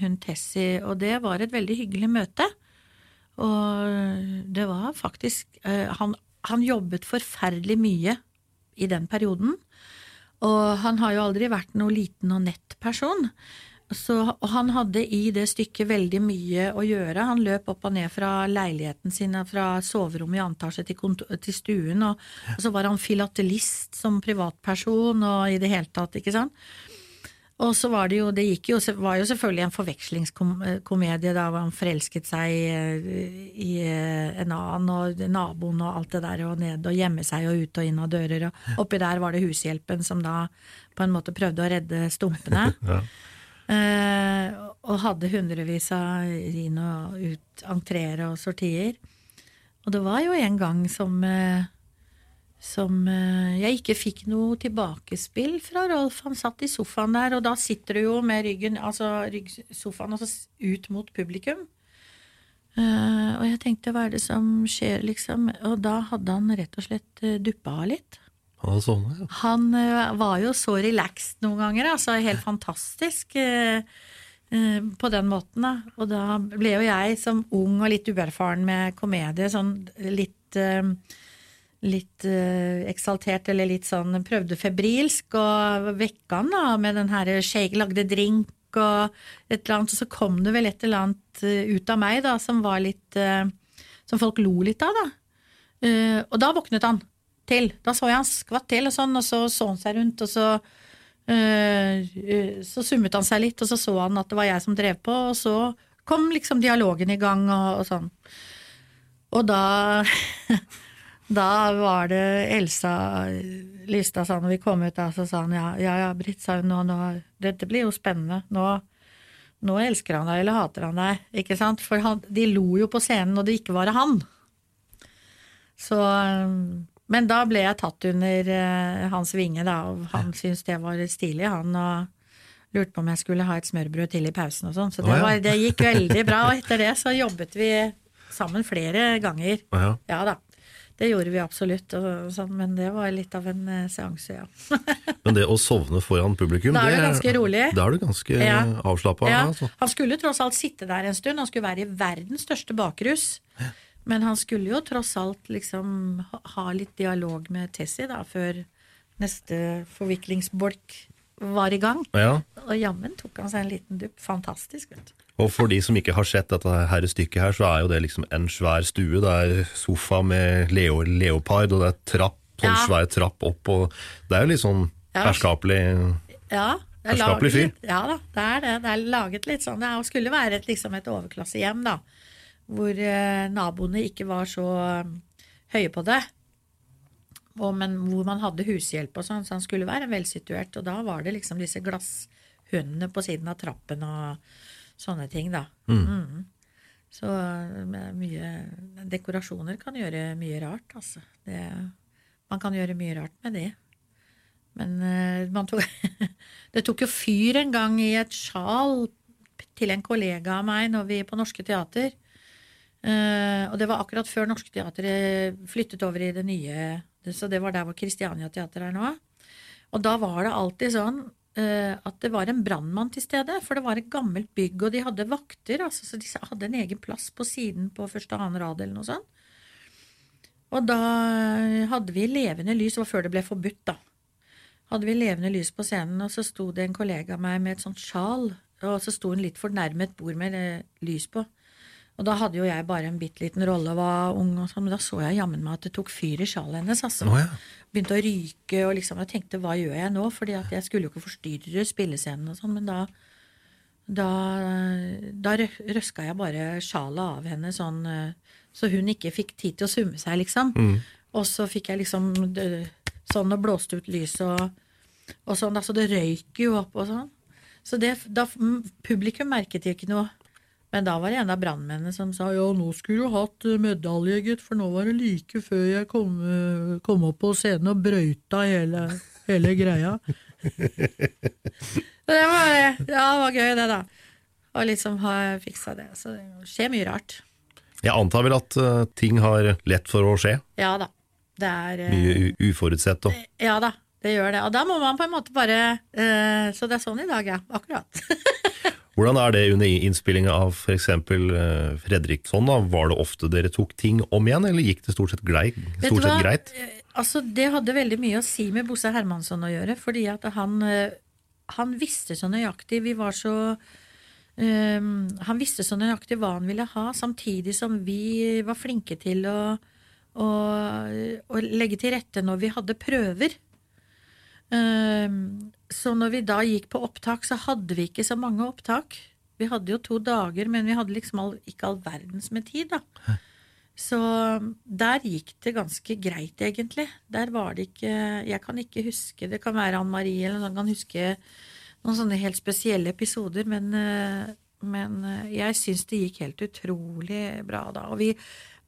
[0.00, 2.46] hun Tessie, og det var et veldig hyggelig møte.
[3.42, 6.14] Og det var faktisk eh, han,
[6.48, 8.16] han, jobbet forferdelig mye
[8.76, 9.56] i den perioden.
[10.44, 13.30] Og han har jo aldri vært noe liten og nett person.
[13.96, 17.26] Så, og han hadde i det stykket veldig mye å gjøre.
[17.32, 22.06] Han løp opp og ned fra leiligheten sin, fra soverommet i antasje til, til, stuen,
[22.06, 22.22] og,
[22.56, 26.56] og, så var han filatelist som privatperson og i det hele tatt, ikke sant.
[27.62, 32.26] Og så var det jo Det jo, var jo selvfølgelig en forvekslingskomedie da han forelsket
[32.26, 32.50] seg
[33.54, 37.62] i en annen, og naboen og alt det der, og ned og gjemme seg og
[37.62, 40.48] ut og inn av dører, og oppi der var det hushjelpen som da
[40.96, 42.72] på en måte prøvde å redde stumpene.
[42.90, 43.02] ja.
[43.72, 48.96] Eh, og hadde hundrevis av inn og ut, entreer og sortier.
[49.82, 51.64] Og det var jo en gang som eh,
[52.62, 56.20] som eh, jeg ikke fikk noe tilbakespill fra Rolf.
[56.28, 60.30] Han satt i sofaen der, og da sitter du jo med ryggen, altså ryggsofaen altså
[60.62, 61.66] ut mot publikum.
[62.72, 65.50] Og jeg tenkte hva er det som skjer, liksom?
[65.68, 68.21] Og da hadde han rett og slett duppa av litt.
[68.62, 69.26] Sånn, ja.
[69.42, 73.36] han uh, var jo så relaxed noen ganger, altså helt fantastisk
[74.52, 75.70] på den måten, da.
[75.96, 79.70] Og da ble jo jeg som ung og litt uerfaren med komedie sånn
[80.12, 80.58] litt
[81.82, 82.26] litt
[82.92, 88.04] eksaltert eller litt sånn prøvde febrilsk, og vekka han da med den her shake, lagde
[88.04, 89.08] drink og
[89.48, 92.36] et eller annet, og så kom det vel et eller annet ut av meg da,
[92.36, 93.16] som var litt
[94.04, 95.08] Som folk lo litt av, da.
[96.28, 97.00] og da våknet han
[97.48, 97.72] til.
[97.84, 100.32] Da så jeg han skvatt til, og sånn, og så så han seg rundt, og
[100.32, 100.46] så
[101.22, 104.96] så summet han seg litt, og så så han at det var jeg som drev
[105.06, 105.52] på, og så
[106.04, 108.08] kom liksom dialogen i gang og, og sånn.
[109.38, 109.60] Og da
[111.32, 113.24] Da var det Elsa
[113.88, 116.58] Lystad sa når vi kom ut, da, så sa han ja, ja, ja Britt, sa
[116.58, 116.96] hun, nå, nå,
[117.40, 118.42] dette blir jo spennende.
[118.52, 118.66] Nå,
[119.64, 121.80] nå, elsker han deg eller hater han deg, ikke sant?
[121.80, 124.18] For han, de lo jo på scenen og det ikke var han.
[125.78, 125.98] Så
[127.12, 131.00] Men da ble jeg tatt under uh, hans vinge, da, og han syntes det var
[131.12, 131.76] stilig, han.
[131.76, 132.10] og
[132.72, 134.94] lurte på om jeg skulle ha et smørbrød til i pausen og sånn.
[134.94, 136.46] Så det, var, det, gikk veldig bra.
[136.48, 137.68] Og etter det så jobbet vi
[138.32, 139.60] sammen flere ganger.
[140.08, 140.22] Ja.
[140.30, 140.38] da.
[140.96, 141.94] Det gjorde vi absolutt,
[142.32, 144.76] sånn, men det var litt av en uh, seanse, ja.
[145.24, 147.62] men det å sovne foran publikum, da er du ganske rolig.
[147.74, 148.58] Da er du ganske ja.
[148.86, 149.30] avslappa.
[149.32, 149.40] Ja.
[149.48, 149.70] Altså.
[149.80, 153.26] Han skulle tross alt sitte der en stund, han skulle være i verdens største bakrus.
[154.08, 156.22] Men han skulle jo tross alt liksom
[156.56, 158.64] ha litt dialog med Tessie da, før
[159.22, 159.56] neste
[159.94, 160.96] forviklingsbolk
[161.42, 162.02] var i gang.
[162.14, 162.40] Ja.
[162.66, 164.14] Og jammen tok han seg en liten dupp.
[164.22, 165.14] Fantastisk, vet du.
[165.42, 168.02] Og for de som ikke har sett dette her stykket her, så er jo det
[168.04, 169.22] liksom en svær stue.
[169.22, 172.84] Det er sofa med leo, leopard, og det er trapp, sånn ja.
[172.86, 173.96] svær trapp opp, og
[174.30, 174.84] det er jo litt sånn
[175.16, 175.80] herskapelig
[176.52, 176.68] ja.
[177.02, 177.70] Herskapelig fyr.
[177.82, 178.74] Ja da, det er det.
[178.84, 179.80] Det er laget litt sånn.
[179.82, 181.96] Det skulle være et, liksom et overklassehjem, da.
[182.72, 184.64] Hvor eh, naboene ikke var så
[185.04, 185.16] um,
[185.74, 186.20] høye på det.
[187.58, 190.76] og, men hvor man hadde hushjelp og sånn, så han skulle være velsituert.
[190.80, 194.54] Og da var det liksom disse glasshundene på siden av trappen og
[195.00, 195.66] sånne ting, da.
[195.90, 196.02] Mm.
[196.06, 196.42] Mm.
[197.12, 197.28] Så
[198.16, 198.52] mye
[199.12, 201.20] Dekorasjoner kan gjøre mye rart, altså.
[201.44, 201.60] Det,
[202.48, 203.70] man kan gjøre mye rart med det.
[204.80, 205.84] Men eh, man tok
[206.74, 209.10] Det tok jo fyr en gang i et sjal
[209.76, 212.14] til en kollega av meg når vi på Norske Teater.
[213.02, 217.00] Eh, og det var akkurat før Norske Teater eh, flyttet over i det nye
[217.34, 219.08] Så det var der hvor Kristiania Teater er nå.
[219.90, 221.18] Og da var det alltid sånn
[221.58, 223.58] eh, at det var en brannmann til stede.
[223.64, 226.78] For det var et gammelt bygg, og de hadde vakter, altså, så de hadde en
[226.84, 229.28] egen plass på siden på første og annen rad eller noe sånt.
[230.72, 230.96] Og da
[231.90, 233.98] hadde vi levende lys, det var før det ble forbudt, da.
[234.92, 237.76] Hadde vi levende lys på scenen, og så sto det en kollega av meg med
[237.76, 241.44] et sånt sjal, og så sto hun litt fornærmet bord med eh, lys på.
[242.22, 244.84] Og da hadde jo jeg bare en bitte liten rolle og var ung, og sånn,
[244.86, 247.02] men da så jeg jammen meg at det tok fyr i sjalet hennes.
[247.02, 247.26] altså.
[247.26, 247.48] Oh, ja.
[247.90, 250.28] Begynte å ryke, og liksom, jeg tenkte hva gjør jeg nå?
[250.30, 253.02] Fordi at jeg skulle jo ikke forstyrre spillescenen og sånn, men da
[254.12, 254.28] da,
[255.32, 259.86] da røska jeg bare sjalet av henne sånn eh, så hun ikke fikk tid til
[259.86, 260.72] å summe seg, liksom.
[261.38, 262.32] Og så fikk jeg liksom
[263.32, 264.70] sånn og blåste ut lys og,
[265.46, 265.78] og sånn.
[265.78, 267.30] Altså det røyk jo opp og sånn.
[267.86, 270.28] Så det, da, mm, publikum merket jo ikke noe.
[270.92, 273.80] Men da var det en av brannmennene som sa ja, nå skulle du hatt eh,
[273.80, 277.94] medalje, gutt, for nå var det like før jeg kom, eh, kom opp på scenen
[277.94, 279.06] og brøyta hele,
[279.48, 280.18] hele greia.
[282.22, 284.02] Så det var, ja, det var gøy, det, da.
[284.72, 286.06] Og liksom ha fiksa det.
[286.16, 287.40] Så det skjer mye rart.
[288.02, 290.56] Jeg antar vel at uh, ting har lett for å skje.
[290.80, 291.10] Ja da.
[291.60, 293.92] Det er uh, Mye uforutsett og Ja da,
[294.24, 294.62] det gjør det.
[294.64, 297.46] Og da må man på en måte bare uh, Så det er sånn i dag,
[297.46, 297.60] ja.
[297.68, 298.22] Akkurat.
[299.12, 301.10] Hvordan er det under innspillinga av f.eks.
[301.28, 302.68] Uh, Fredriksson?
[302.70, 302.78] da?
[302.92, 305.70] Var det ofte dere tok ting om igjen, eller gikk det stort sett, grei,
[306.00, 306.72] stort sett greit?
[306.78, 310.46] Eh, Altså, det hadde veldig mye å si med Bosse Hermansson å gjøre, fordi at
[310.54, 311.18] han, eh,
[311.76, 313.52] han visste så nøyaktig Vi var så
[314.56, 319.44] um, Han visste så nøyaktig hva han ville ha, samtidig som vi var flinke til
[319.48, 319.76] å,
[320.34, 320.48] å,
[321.44, 323.56] å legge til rette når vi hadde prøver.
[324.72, 325.38] Eh,
[325.92, 329.18] så når vi da gikk på opptak, så hadde vi ikke så mange opptak.
[329.60, 332.94] Vi hadde jo to dager, men vi hadde liksom all, ikke all verdens med tid,
[332.94, 333.36] da.
[333.98, 334.18] Så
[334.88, 337.06] der gikk det ganske greit, egentlig.
[337.28, 338.14] Der var det ikke
[338.48, 341.34] Jeg kan ikke huske Det kan være Ann Marie eller noen kan huske
[342.02, 347.44] noen sånne helt spesielle episoder, men, eh, men eh, jeg syns det gikk helt utrolig
[347.68, 348.08] bra da.
[348.10, 348.32] Og vi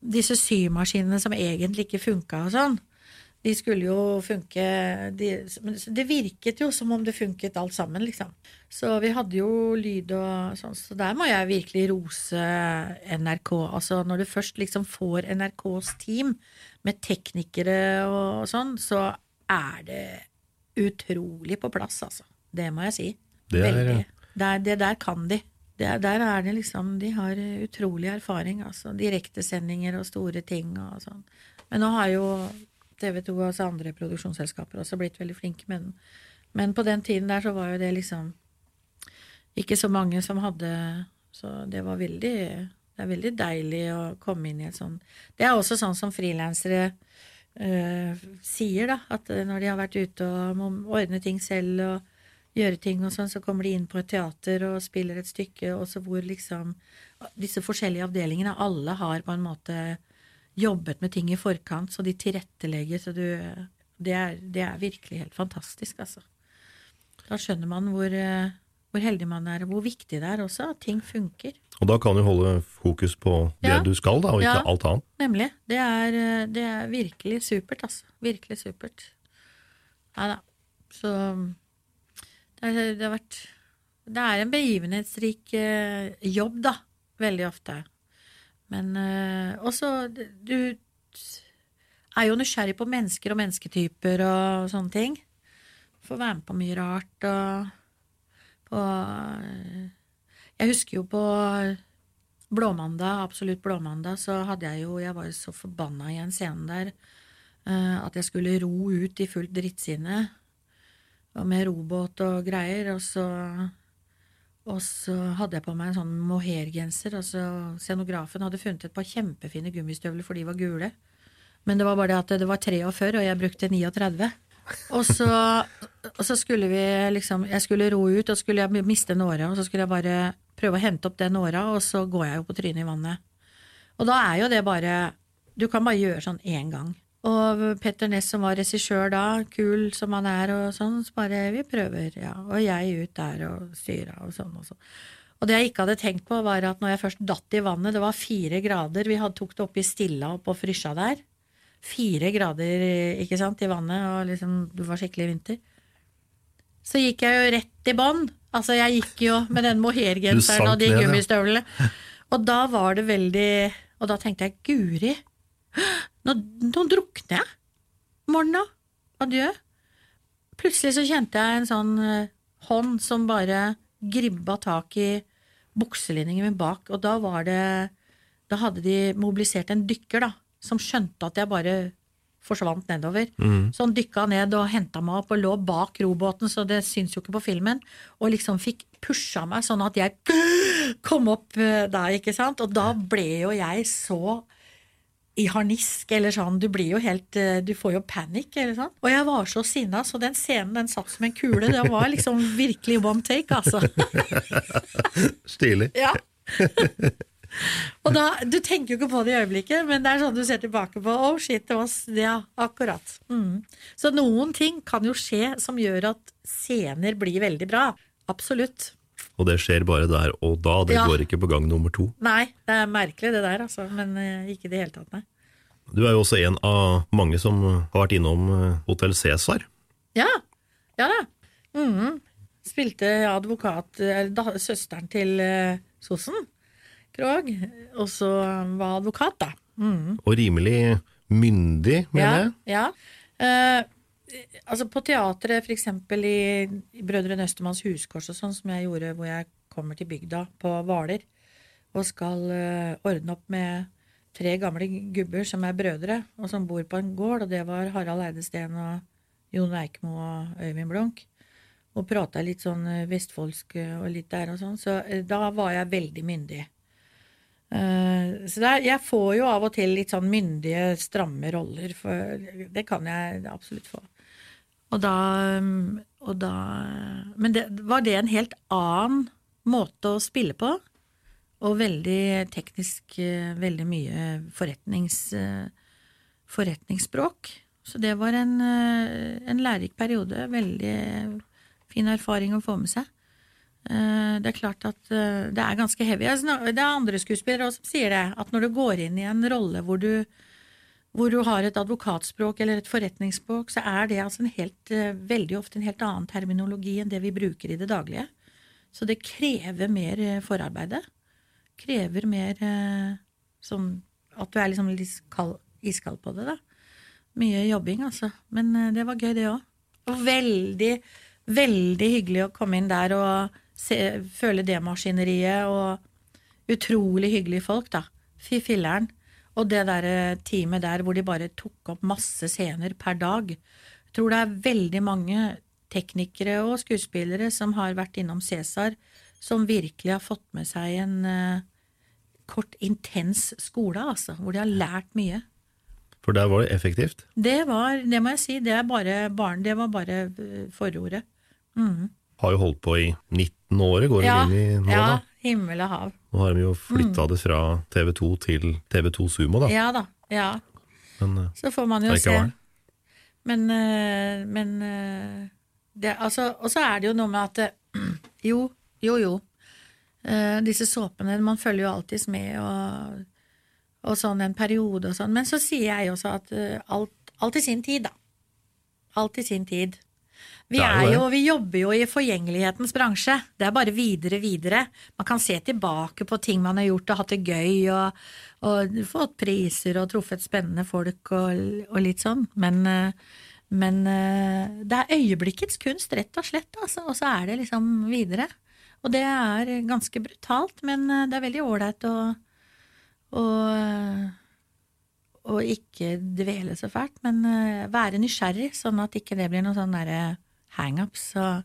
[0.05, 2.75] Disse symaskinene som egentlig ikke funka og sånn,
[3.45, 4.63] de skulle jo funke
[5.19, 5.29] de,
[5.63, 8.31] men Det virket jo som om det funket alt sammen, liksom.
[8.73, 12.41] Så vi hadde jo lyd og sånn, så der må jeg virkelig rose
[13.21, 13.53] NRK.
[13.77, 16.33] Altså når du først liksom får NRKs team
[16.85, 19.11] med teknikere og sånn, så
[19.53, 20.05] er det
[20.81, 22.25] utrolig på plass, altså.
[22.55, 23.09] Det må jeg si.
[23.51, 24.05] Det er- Veldig.
[24.37, 25.43] Der, det der kan de.
[25.79, 28.97] Det, er- der er det liksom De har utrolig erfaring, altså.
[28.97, 31.23] Direktesendinger og store ting og sånn.
[31.71, 32.27] Men nå har jo
[33.01, 35.93] TV 2 og altså andre produksjonsselskaper også blitt veldig flinke med den.
[36.55, 38.33] Men på den tiden der så var jo det liksom
[39.59, 40.71] ikke så mange som hadde
[41.35, 42.39] Så det var veldig
[42.95, 45.03] Det er veldig deilig å komme inn i et sånt
[45.39, 46.93] Det er også sånn som frilansere
[47.59, 49.01] øh, sier, da.
[49.15, 52.11] At når de har vært ute og må ordne ting selv og
[52.55, 55.73] gjøre ting og sånn, så kommer de inn på et teater og spiller et stykke,
[55.75, 56.75] også hvor liksom
[57.41, 59.79] disse forskjellige avdelingene, alle har på en måte
[60.57, 63.25] jobbet med ting i forkant, så de tilrettelegger, så du
[64.05, 66.21] Det er, det er virkelig helt fantastisk, altså.
[67.29, 68.51] Da skjønner man hvor, eh,
[68.91, 71.53] hvor heldig man er, og hvor viktig det er også, at ting funker.
[71.81, 73.79] Og da kan du holde fokus på det Ja.
[73.83, 74.63] du skal, da, og ikke Ja.
[74.67, 75.03] alt annet.
[75.21, 75.51] Nemlig.
[75.69, 78.03] Det er, eh, det er virkelig supert, altså.
[78.21, 79.11] Virkelig supert.
[80.17, 80.41] Nei da.
[80.91, 81.11] Så
[82.61, 83.47] det, er, det har vært
[84.07, 86.75] Det er en begivenhetsrik eh, jobb, da.
[87.19, 87.85] Veldig ofte.
[88.73, 90.57] Men eh, også Du
[92.15, 95.19] er jo nysgjerrig på mennesker og mennesketyper og sånne ting.
[96.05, 97.73] Får være med på mye rart og
[98.71, 99.83] på eh,
[100.61, 101.25] Jeg husker jo på
[102.55, 106.69] Blåmandag, absolutt Blåmandag, så hadde jeg jo Jeg var jo så forbanna i en scene
[106.69, 106.93] der
[107.69, 110.19] uh, at jeg skulle ro ut i fullt drittsinne.
[111.35, 112.93] Og med robåt og greier.
[112.95, 113.25] Og så,
[114.65, 119.05] og så hadde jeg på meg en sånn mohairgenser, og scenografen hadde funnet et par
[119.05, 120.89] kjempefine gummistøvler, for de var gule.
[121.69, 124.31] Men det var bare det at det var 43, og jeg brukte 39.
[124.97, 125.29] Og så,
[126.09, 126.81] og så skulle vi
[127.13, 129.93] liksom Jeg skulle ro ut, og skulle jeg miste en åre, og så skulle jeg
[129.93, 130.17] bare
[130.57, 133.21] prøve å hente opp den åra, og så går jeg jo på trynet i vannet.
[134.01, 135.13] Og da er jo det bare
[135.55, 136.95] Du kan bare gjøre sånn én gang.
[137.25, 141.47] Og Petter Ness som var regissør da, kul som han er og sånn, så bare
[141.55, 142.35] vi prøver, ja.
[142.45, 144.81] Og jeg ut der og styra og sånn og sånn.
[145.41, 147.97] Og det jeg ikke hadde tenkt på, var at når jeg først datt i vannet,
[147.97, 151.21] det var fire grader, vi hadde tok det opp i Stilla og på Frysja der.
[151.85, 152.85] Fire grader,
[153.25, 155.59] ikke sant, i vannet, og liksom, det var skikkelig vinter.
[156.85, 158.27] Så gikk jeg jo rett i bånn.
[158.55, 161.65] Altså, jeg gikk jo med den mohairgenseren og de gummistøvlene.
[162.33, 163.51] Og da var det veldig
[164.03, 165.13] Og da tenkte jeg, guri,
[166.27, 166.37] nå,
[166.71, 167.51] nå drukner jeg.
[168.33, 168.63] Morna,
[169.23, 169.51] adjø.
[170.61, 172.31] Plutselig så kjente jeg en sånn eh,
[172.69, 175.11] hånd som bare gribba tak i
[175.75, 177.91] bukselinningen min bak, og da var det
[178.53, 181.93] Da hadde de mobilisert en dykker, da, som skjønte at jeg bare
[182.45, 183.31] forsvant nedover.
[183.73, 187.17] Så han dykka ned og henta meg opp og lå bak robåten, så det syns
[187.17, 187.81] jo ikke på filmen,
[188.21, 190.19] og liksom fikk pusha meg sånn at jeg
[191.09, 194.43] kom opp eh, der, ikke sant, og da ble jo jeg så
[195.35, 198.93] i harnisk, eller sånn, du blir jo helt eh, Du får jo panikk, eller sånn.
[199.03, 201.73] Og jeg var så sinna, så den scenen den satt som en kule.
[201.75, 203.83] Det var liksom virkelig one take, altså.
[205.57, 205.91] Stilig.
[205.99, 206.13] Ja.
[208.05, 210.43] Og da, Du tenker jo ikke på det i øyeblikket, men det er sånn du
[210.47, 211.19] ser tilbake på.
[211.29, 213.19] Oh shit, det var Ja, akkurat.
[213.31, 213.63] Mm.
[213.99, 217.89] Så noen ting kan jo skje som gjør at scener blir veldig bra.
[218.31, 218.94] Absolutt.
[219.39, 221.07] Og det skjer bare der og da, det Ja.
[221.09, 222.13] går ikke på gang nummer to.
[222.23, 223.89] Nei, det er merkelig det der, altså.
[223.91, 225.23] Men eh, ikke i det hele tatt, nei.
[225.95, 227.59] Du er jo også en av mange som
[227.93, 229.67] har vært innom eh, Hotell Cæsar.
[230.17, 230.29] Ja,
[230.99, 231.21] ja da.
[231.75, 232.21] Mhm.
[232.65, 236.47] Spilte advokat, eller søsteren til uh, Sossen,
[237.13, 237.51] Krog,
[238.01, 238.31] og så
[238.79, 239.51] var advokat, da.
[239.77, 240.15] Mhm.
[240.25, 242.53] Og rimelig myndig, mener jeg.
[242.73, 242.87] Ja.
[244.65, 246.41] Altså på teatret, eksempel i,
[246.95, 250.73] i Brødre Nøstemanns huskors og sånn, som jeg gjorde hvor jeg kommer til bygda på
[250.87, 251.25] Hvaler
[251.95, 253.91] og skal uh, ordne opp med
[254.35, 257.93] tre gamle gubber som er brødre, og som bor på en gård, og det var
[257.95, 261.23] Harald Eidesteen og Jon Eikmo og Øyvind Blunk.
[261.95, 265.53] Og prata litt sånn eh, vestfoldsk eh, og litt der og sånn, så uh, da
[265.55, 266.65] var jeg veldig myndig.
[267.75, 272.69] Så det er, jeg får jo av og til litt sånn myndige, stramme roller, for
[272.71, 273.99] det kan jeg absolutt få.
[274.95, 275.15] Og da,
[275.59, 276.55] um, og da
[277.37, 279.29] Men det, var det en helt annen
[279.65, 280.75] måte å spille på,
[281.65, 285.71] og veldig teknisk, eh, veldig mye forretnings, eh,
[286.45, 287.49] forretningsspråk.
[287.85, 290.51] Så det var en, eh, en lærerik periode.
[290.53, 291.41] Veldig
[291.89, 293.07] fin erfaring å få med seg.
[293.85, 296.25] Det er klart at det er ganske heavy.
[296.25, 299.43] Det er andre skuespillere også som sier det, at når du går inn i en
[299.43, 300.25] rolle hvor du,
[301.15, 305.59] hvor du har et advokatspråk eller et forretningsspråk, så er det altså helt, eh, veldig
[305.61, 308.27] ofte en helt annen terminologi enn det vi bruker i det daglige.
[308.91, 311.01] Så det krever mer eh, forarbeide.
[311.79, 313.15] Krever mer eh,
[313.63, 314.03] sånn
[314.35, 316.59] at du er liksom litt kald, iskald på det, da.
[317.39, 318.33] Mye jobbing, altså.
[318.51, 319.63] Men det var gøy, det òg.
[320.11, 320.93] Og veldig,
[321.47, 327.91] veldig hyggelig å komme inn der og se, føle det maskineriet, og utrolig hyggelige folk,
[327.95, 328.05] da.
[328.43, 329.11] Fy filleren.
[329.55, 333.53] Og det der teamet der hvor de bare tok opp masse scener per dag.
[333.55, 335.45] Jeg tror det er veldig mange
[335.95, 338.97] teknikere og skuespillere som har vært innom Cæsar,
[339.43, 341.63] som virkelig har fått med seg en uh,
[342.51, 345.43] kort, intens skole, altså, hvor de har lært mye.
[346.25, 347.27] For der var det effektivt.
[347.37, 351.25] Det var, det må jeg si, det, bare barn, det var bare eh, forordet.
[351.77, 352.11] Mhm.
[352.45, 355.17] Har jo holdt på i 19 år, går Ja, inn i nå, ja, da.
[355.45, 356.13] himmel og hav.
[356.35, 357.59] Nå har de jo flytta det fra
[357.95, 359.71] TV2 til TV2 Sumo, da.
[359.73, 360.49] Ja da, ja.
[361.21, 362.37] Men eh, Så får man jo se.
[363.45, 365.43] Men, eh, men eh,
[365.95, 367.75] det, altså, Og så er det jo noe med at
[368.51, 368.65] Jo,
[369.05, 369.35] jo, jo.
[370.65, 373.19] Disse såpene, man følger jo alltids med og,
[374.09, 375.35] og sånn en periode og sånn.
[375.37, 376.53] Men så sier jeg også at
[376.97, 378.13] alt, alt i sin tid, da.
[379.21, 379.99] Alt i sin tid.
[380.73, 383.37] Vi, er jo vi jobber jo i forgjengelighetens bransje.
[383.61, 384.87] Det er bare videre, videre.
[385.19, 388.23] Man kan se tilbake på ting man har gjort og hatt det gøy, og,
[388.65, 391.61] og fått priser og truffet spennende folk og,
[391.91, 392.47] og litt sånn.
[392.61, 393.35] Men, eh,
[393.77, 396.73] men eh, det er øyeblikkets kunst, rett og slett.
[396.81, 397.05] Altså.
[397.05, 398.49] Og så er det liksom videre.
[399.05, 402.17] Og det er ganske brutalt, men eh, det er veldig ålreit å,
[403.37, 403.45] å
[405.45, 407.43] og ikke dvele så fælt, men
[407.93, 410.39] være nysgjerrig, sånn at ikke det blir noe sånn derre
[410.79, 411.63] hangups og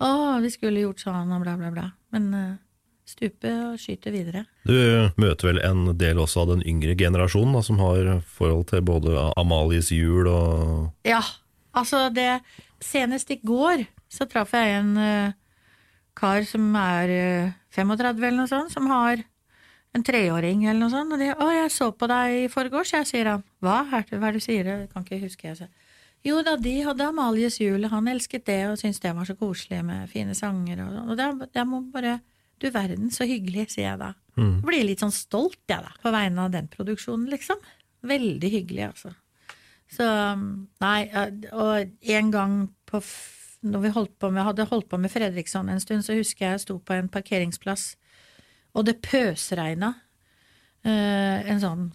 [0.00, 1.90] 'Å, vi skulle gjort sånn', og bla, bla, bla.
[2.14, 2.52] Men eh,
[3.10, 4.46] stupe og skyte videre.
[4.64, 8.84] Du møter vel en del også av den yngre generasjonen, da, som har forhold til
[8.86, 11.22] både Amalies jul og Ja,
[11.76, 12.40] altså det
[12.80, 15.34] Senest i går så traff jeg en uh,
[16.16, 19.20] kar som er uh, 35 eller noe sånt, som har
[19.92, 23.06] en treåring eller noe sånt, og de 'Å, jeg så på deg i forgårs', jeg,
[23.06, 23.44] sier han.
[23.60, 23.84] 'Hva?
[23.90, 25.68] Hva er det du sier?' Jeg kan ikke huske, jeg.
[26.26, 29.80] Jo da, de hadde Amalies jul, han elsket det og syntes det var så koselig
[29.86, 31.08] med fine sanger og sånn.
[31.12, 32.20] Og da, da må bare
[32.60, 34.10] Du verden, så hyggelig, sier jeg da.
[34.36, 34.58] Mm.
[34.60, 37.56] Blir litt sånn stolt, jeg, da, på vegne av den produksjonen, liksom.
[38.04, 39.14] Veldig hyggelig, altså.
[39.88, 40.04] Så
[40.84, 40.98] nei,
[41.56, 43.00] og en gang på
[43.60, 46.56] når vi holdt på med, hadde holdt på med Fredriksson en stund, så husker jeg
[46.56, 47.94] jeg sto på en parkeringsplass,
[48.76, 49.94] og det pøsregna.
[50.80, 51.88] Eh, en sånn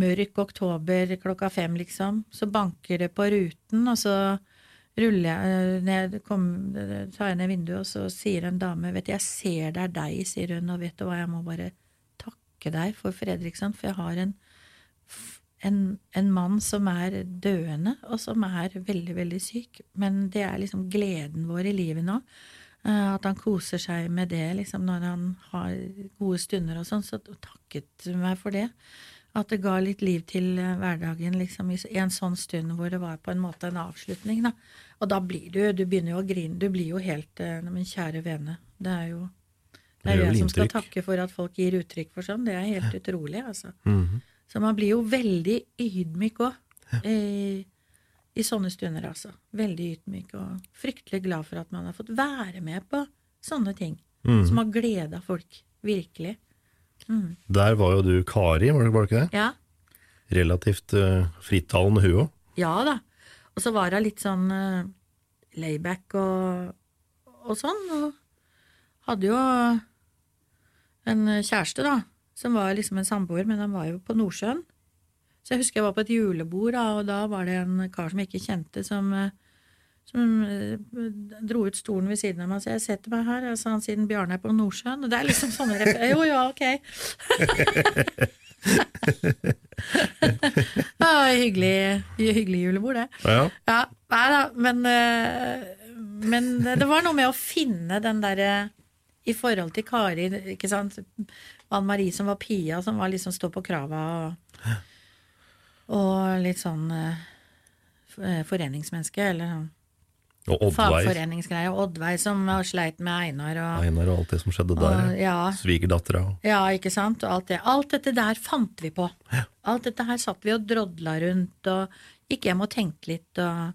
[0.00, 2.22] mørk oktober klokka fem, liksom.
[2.32, 4.14] Så banker det på ruten, og så
[4.96, 6.46] ruller jeg eh, ned, kom,
[7.12, 9.94] tar jeg ned vinduet, og så sier en dame Vet du, jeg ser det er
[10.00, 11.70] deg, sier hun, og vet du hva, jeg må bare
[12.20, 14.34] takke deg for Fredriksson, for jeg har en
[15.62, 15.76] en,
[16.18, 19.82] en mann som er døende, og som er veldig, veldig syk.
[19.98, 22.18] Men det er liksom gleden vår i livet nå.
[22.84, 25.74] Eh, At han koser seg med det liksom når han har
[26.18, 27.04] gode stunder og sånn.
[27.06, 28.68] Så takket meg for det.
[29.34, 33.00] At det ga litt liv til eh, hverdagen liksom i en sånn stund hvor det
[33.00, 34.42] var på en måte en avslutning.
[34.44, 34.52] da.
[35.00, 36.58] Og da blir du Du begynner jo å grine.
[36.58, 38.58] Du blir jo helt eh, men kjære vene.
[38.78, 39.28] Det er jo
[40.02, 42.44] det er jeg som skal takke for at folk gir uttrykk for sånn.
[42.44, 43.72] Det er helt utrolig, altså.
[43.86, 44.20] Mhm.
[44.50, 46.52] Så man blir jo veldig ydmyk òg
[47.08, 47.64] i,
[48.36, 49.32] i sånne stunder, altså.
[49.52, 53.04] Veldig ydmyk og fryktelig glad for at man har fått være med på
[53.44, 54.44] sånne ting Mm.
[54.46, 55.56] som har gleda folk.
[55.82, 56.36] Virkelig.
[57.08, 57.36] Mm.
[57.50, 59.32] Der var jo du Kari, var det, ikke det?
[59.34, 59.48] Ja.
[60.30, 62.28] Relativt uh, frittalende hun òg.
[62.56, 63.00] ja da.
[63.56, 64.84] Og så var hun litt sånn uh,
[65.58, 66.70] layback og,
[67.44, 68.12] og sånn, og
[69.10, 69.34] hadde jo
[71.10, 71.96] en kjæreste, da,
[72.38, 74.62] som var liksom en samboer, men han var jo på Nordsjøen.
[75.42, 78.12] Så jeg husker jeg var på et julebord, da, og da var det en kar
[78.12, 79.32] som jeg ikke kjente, som, eh,
[80.06, 80.76] som eh,
[81.48, 83.70] dro ut stolen ved siden av meg og sa 'jeg setter meg her', og sa
[83.70, 85.02] han siden Bjarne er på Nordsjøen.
[85.02, 86.10] Og det er liksom sånne referanser.
[86.14, 86.62] Jo, ja, ok.
[91.02, 91.12] ja,
[91.42, 93.08] hyggelig, hyggelig julebord, det.
[93.24, 93.50] Ja.
[93.66, 93.80] Ja,
[94.14, 95.66] nei da, men, eh,
[96.22, 98.70] men det var noe med å finne den derre
[99.26, 100.98] i forhold til Kari, ikke sant.
[101.72, 104.78] Anne Marie som var Pia, som var liksom stå på krava og,
[105.92, 109.70] og litt sånn eh, foreningsmenneske, eller sånn
[110.50, 110.74] Og Oddveig.
[111.06, 111.68] fagforeningsgreie.
[111.70, 115.12] Og Oddveig som sleit med Einar og Einar og alt det som skjedde Og, der.
[115.20, 115.36] ja.
[115.54, 116.22] Svigerdattera.
[116.32, 117.22] og- Ja, ikke sant?
[117.22, 117.60] Og alt det.
[117.64, 119.08] Alt dette der fant vi på.
[119.64, 121.88] Alt dette her satt vi og drodla rundt og
[122.28, 123.72] gikk hjem og tenkte litt og,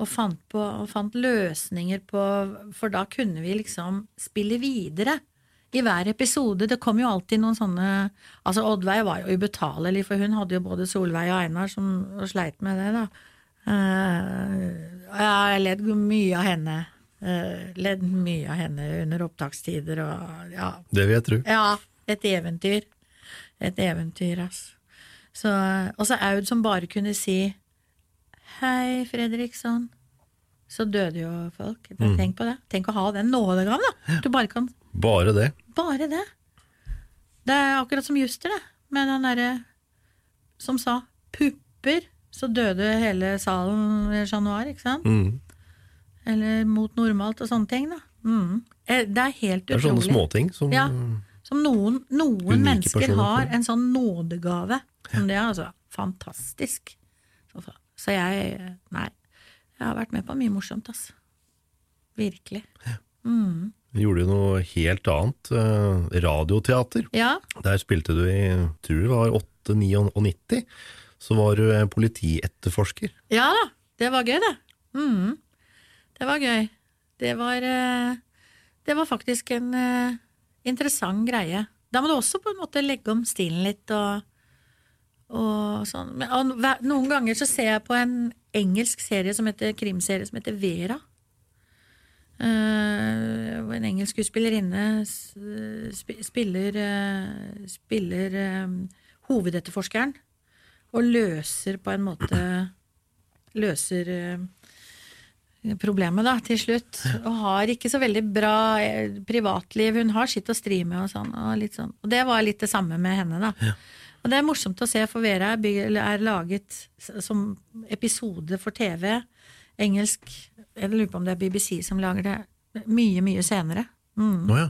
[0.00, 5.20] og, fant på, og fant løsninger på For da kunne vi liksom spille videre
[5.70, 6.66] i hver episode.
[6.66, 7.88] Det kom jo alltid noen sånne
[8.42, 12.30] Altså, Oddveig var jo ubetalelig, for hun hadde jo både Solveig og Einar som og
[12.30, 13.04] sleit med det, da.
[13.70, 14.64] Uh,
[15.20, 16.78] jeg ledd mye av henne.
[17.20, 21.40] Uh, ledd mye av henne under opptakstider og ja, Det vil jeg tro.
[21.44, 21.76] ja,
[22.08, 22.88] et eventyr.
[23.60, 24.70] Et eventyr, ass.
[25.36, 25.50] Så,
[25.94, 27.52] og så Aud som bare kunne si
[28.60, 29.86] Hei, Fredriksson.
[30.70, 31.86] Så døde jo folk.
[31.98, 32.16] Mm.
[32.18, 32.56] Tenk på det.
[32.72, 34.18] Tenk å ha den nådegaven, da.
[34.24, 35.52] Du bare kan Bare det.
[35.76, 36.24] Bare det.
[37.46, 38.60] Det er akkurat som Juster, det.
[38.90, 39.50] Med den derre
[40.60, 41.00] som sa
[41.32, 45.04] pupper, så døde hele salen i januar, ikke sant?
[45.06, 45.40] Mm.
[46.30, 48.00] Eller mot normalt og sånne ting, da.
[48.26, 48.60] Mm.
[48.86, 49.70] Eh, Det er helt utrolig.
[49.70, 50.88] Det er sånne småting som Ja.
[51.42, 54.80] Som noen, noen mennesker har en sånn nådegave.
[55.10, 56.96] Som det er altså fantastisk.
[57.50, 57.62] Så,
[57.96, 59.08] så jeg Nei.
[59.80, 61.12] Jeg har vært med på mye morsomt, altså.
[62.20, 62.62] Virkelig.
[63.24, 63.72] Mm.
[63.96, 65.50] Gjorde jo noe helt annet.
[65.50, 67.08] eh, radioteater.
[67.16, 67.38] Ja.
[67.62, 69.36] Der spilte du i, tror det var
[69.66, 70.64] 8-99,
[71.18, 73.10] så var du eh, politietterforsker.
[73.30, 73.68] Ja da,
[73.98, 74.56] det var gøy, det.
[74.94, 75.36] Mm.
[76.18, 76.68] Det var gøy.
[77.20, 78.16] Det var, eh,
[78.86, 79.74] det var faktisk en
[80.64, 81.66] interessant greie.
[81.90, 84.22] Da må du også på en måte legge om stilen litt og,
[85.34, 86.14] og sånn.
[86.20, 86.54] Men, og,
[86.86, 91.00] noen ganger så ser jeg på en engelsk serie som heter, krimserie som heter Vera.
[92.40, 95.04] Hvor en engelsk skuespillerinne
[96.24, 98.76] spiller, uh, spiller um,
[99.28, 100.14] hovedetterforskeren.
[100.96, 102.40] Og løser på en måte
[103.60, 104.42] Løser uh,
[105.82, 107.00] problemet, da, til slutt.
[107.20, 108.58] Og har ikke så veldig bra
[109.26, 109.98] privatliv.
[110.00, 111.32] Hun har sitt å stri med og sånn.
[111.34, 111.92] Og, litt sånn.
[112.00, 113.74] og det var litt det samme med henne, da.
[114.20, 117.54] Og det er morsomt å se, for Vera er, er laget som
[117.88, 119.22] episode for TV.
[119.80, 120.28] Engelsk
[120.76, 122.36] Jeg lurer på om det er BBC som lager det.
[122.86, 123.86] Mye, mye senere.
[124.16, 124.68] Mm, Å ja.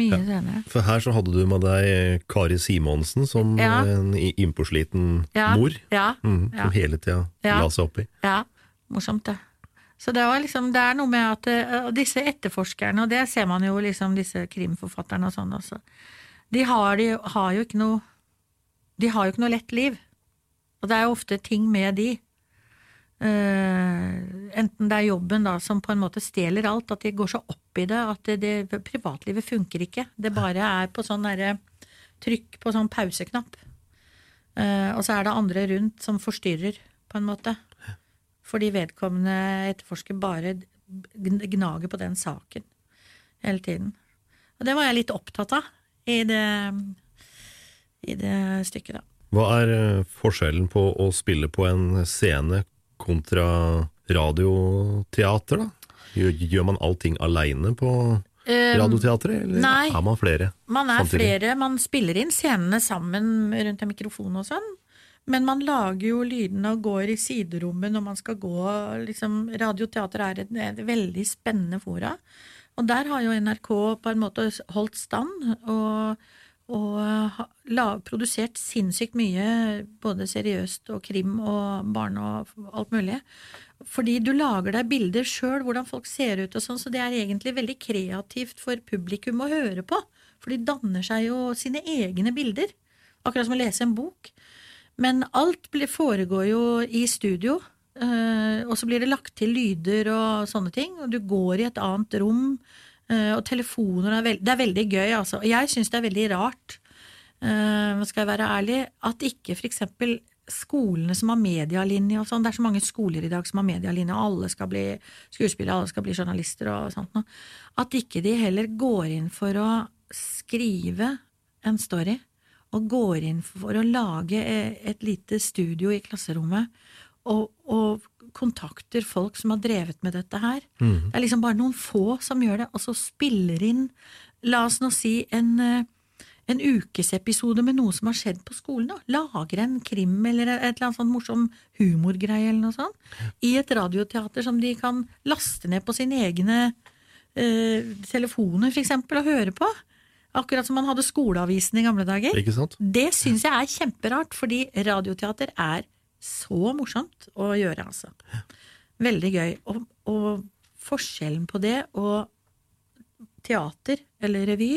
[0.00, 0.62] mye senere.
[0.70, 3.82] For her så hadde du med deg Kari Simonsen som Ja.
[3.84, 5.70] en innpåsliten Ja, mor.
[5.92, 6.62] ja, ja.
[6.64, 7.60] Som hele tida Ja.
[7.60, 8.06] la seg oppi.
[8.24, 8.44] Ja,
[8.90, 9.36] morsomt det.
[9.98, 13.28] Så det, var liksom, det er noe med at eh, og disse etterforskerne, og det
[13.28, 15.80] ser man jo liksom disse krimforfatterne og sånn også,
[16.52, 18.00] De har, de har jo ikke noe
[18.98, 19.98] De har jo ikke noe lett liv.
[20.82, 22.18] Og det er jo ofte ting med de.
[23.20, 24.12] Eh,
[24.56, 27.42] enten det er jobben da som på en måte stjeler alt, at de går så
[27.44, 30.06] opp i det at det, det privatlivet funker ikke.
[30.16, 31.58] Det bare er på sånn derre
[32.24, 33.58] trykk på sånn pauseknapp.
[34.56, 37.56] Eh, og så er det andre rundt som forstyrrer, på en måte.
[38.46, 39.36] Fordi vedkommende
[39.70, 40.54] etterforsker bare
[41.14, 42.64] gnager på den saken
[43.44, 43.92] hele tiden.
[44.58, 45.68] Og det var jeg litt opptatt av
[46.10, 46.44] i det,
[48.08, 48.36] i det
[48.68, 49.06] stykket, da.
[49.30, 52.64] Hva er eh, forskjellen på å spille på en scene
[53.00, 53.46] kontra
[54.10, 55.96] radioteater, da?
[56.16, 57.92] Gjør, gjør man allting aleine på
[58.50, 59.88] Eh, radioteatret, eller nei.
[59.92, 60.52] er man flere?
[60.66, 61.20] Man er samtidig?
[61.20, 64.70] flere, man spiller inn scenene sammen rundt en mikrofon og sånn.
[65.30, 68.64] Men man lager jo lydene og går i siderommet når man skal gå.
[69.04, 72.14] Liksom, Radioteater er et, et veldig spennende fora.
[72.80, 73.70] Og der har jo NRK
[74.02, 76.16] på en måte holdt stand og,
[76.70, 76.98] og
[77.36, 83.20] ha- la, produsert sinnssykt mye, både seriøst og krim og barne og alt mulig.
[83.88, 87.16] Fordi du lager deg bilder sjøl, hvordan folk ser ut og sånn, så det er
[87.16, 89.98] egentlig veldig kreativt for publikum å høre på.
[90.40, 92.72] For de danner seg jo sine egne bilder.
[93.24, 94.30] Akkurat som å lese en bok.
[95.00, 97.58] Men alt foregår jo i studio,
[97.96, 100.98] eh, og så blir det lagt til lyder og sånne ting.
[101.00, 102.89] Og du går i et annet rom, eh,
[103.36, 105.40] og telefoner er Det er veldig gøy, altså.
[105.42, 106.78] Jeg syns det er veldig rart,
[107.42, 112.50] eh, skal jeg være ærlig, at ikke eksempel skolene som har medialinje og sånn, det
[112.50, 114.84] er så mange skoler i dag som har medialinje, og alle skal bli
[115.30, 117.26] skuespillere, alle skal bli journalister og sånt noe,
[117.78, 119.68] at ikke de heller går inn for å
[120.14, 121.12] skrive
[121.66, 122.16] en story,
[122.74, 126.70] og går inn for å lage eh, et lite studio i klasserommet,
[127.30, 128.06] og, og
[128.40, 130.64] kontakter folk som har drevet med dette her.
[130.80, 133.88] Det er liksom bare noen få som gjør det, og så spiller inn,
[134.48, 135.84] la oss nå si, en, eh,
[136.50, 138.88] en ukesepisode med noe som har skjedd på skolen.
[138.90, 138.96] Da.
[139.12, 141.44] Lager en krim eller et eller annet sånn morsom
[141.78, 142.96] humorgreie eller noe sånt.
[143.46, 146.58] I et radioteater som de kan laste ned på sine egne
[147.36, 149.68] eh, telefoner, for eksempel, og høre på.
[150.40, 152.36] Akkurat som man hadde skoleavisen i gamle dager.
[152.38, 152.76] Ikke sant?
[152.78, 155.86] Det syns jeg er kjemperart, fordi radioteater er
[156.20, 158.12] så morsomt å gjøre, altså.
[159.00, 159.54] Veldig gøy.
[159.72, 160.44] Og, og
[160.80, 162.28] forskjellen på det og
[163.46, 164.74] teater eller revy,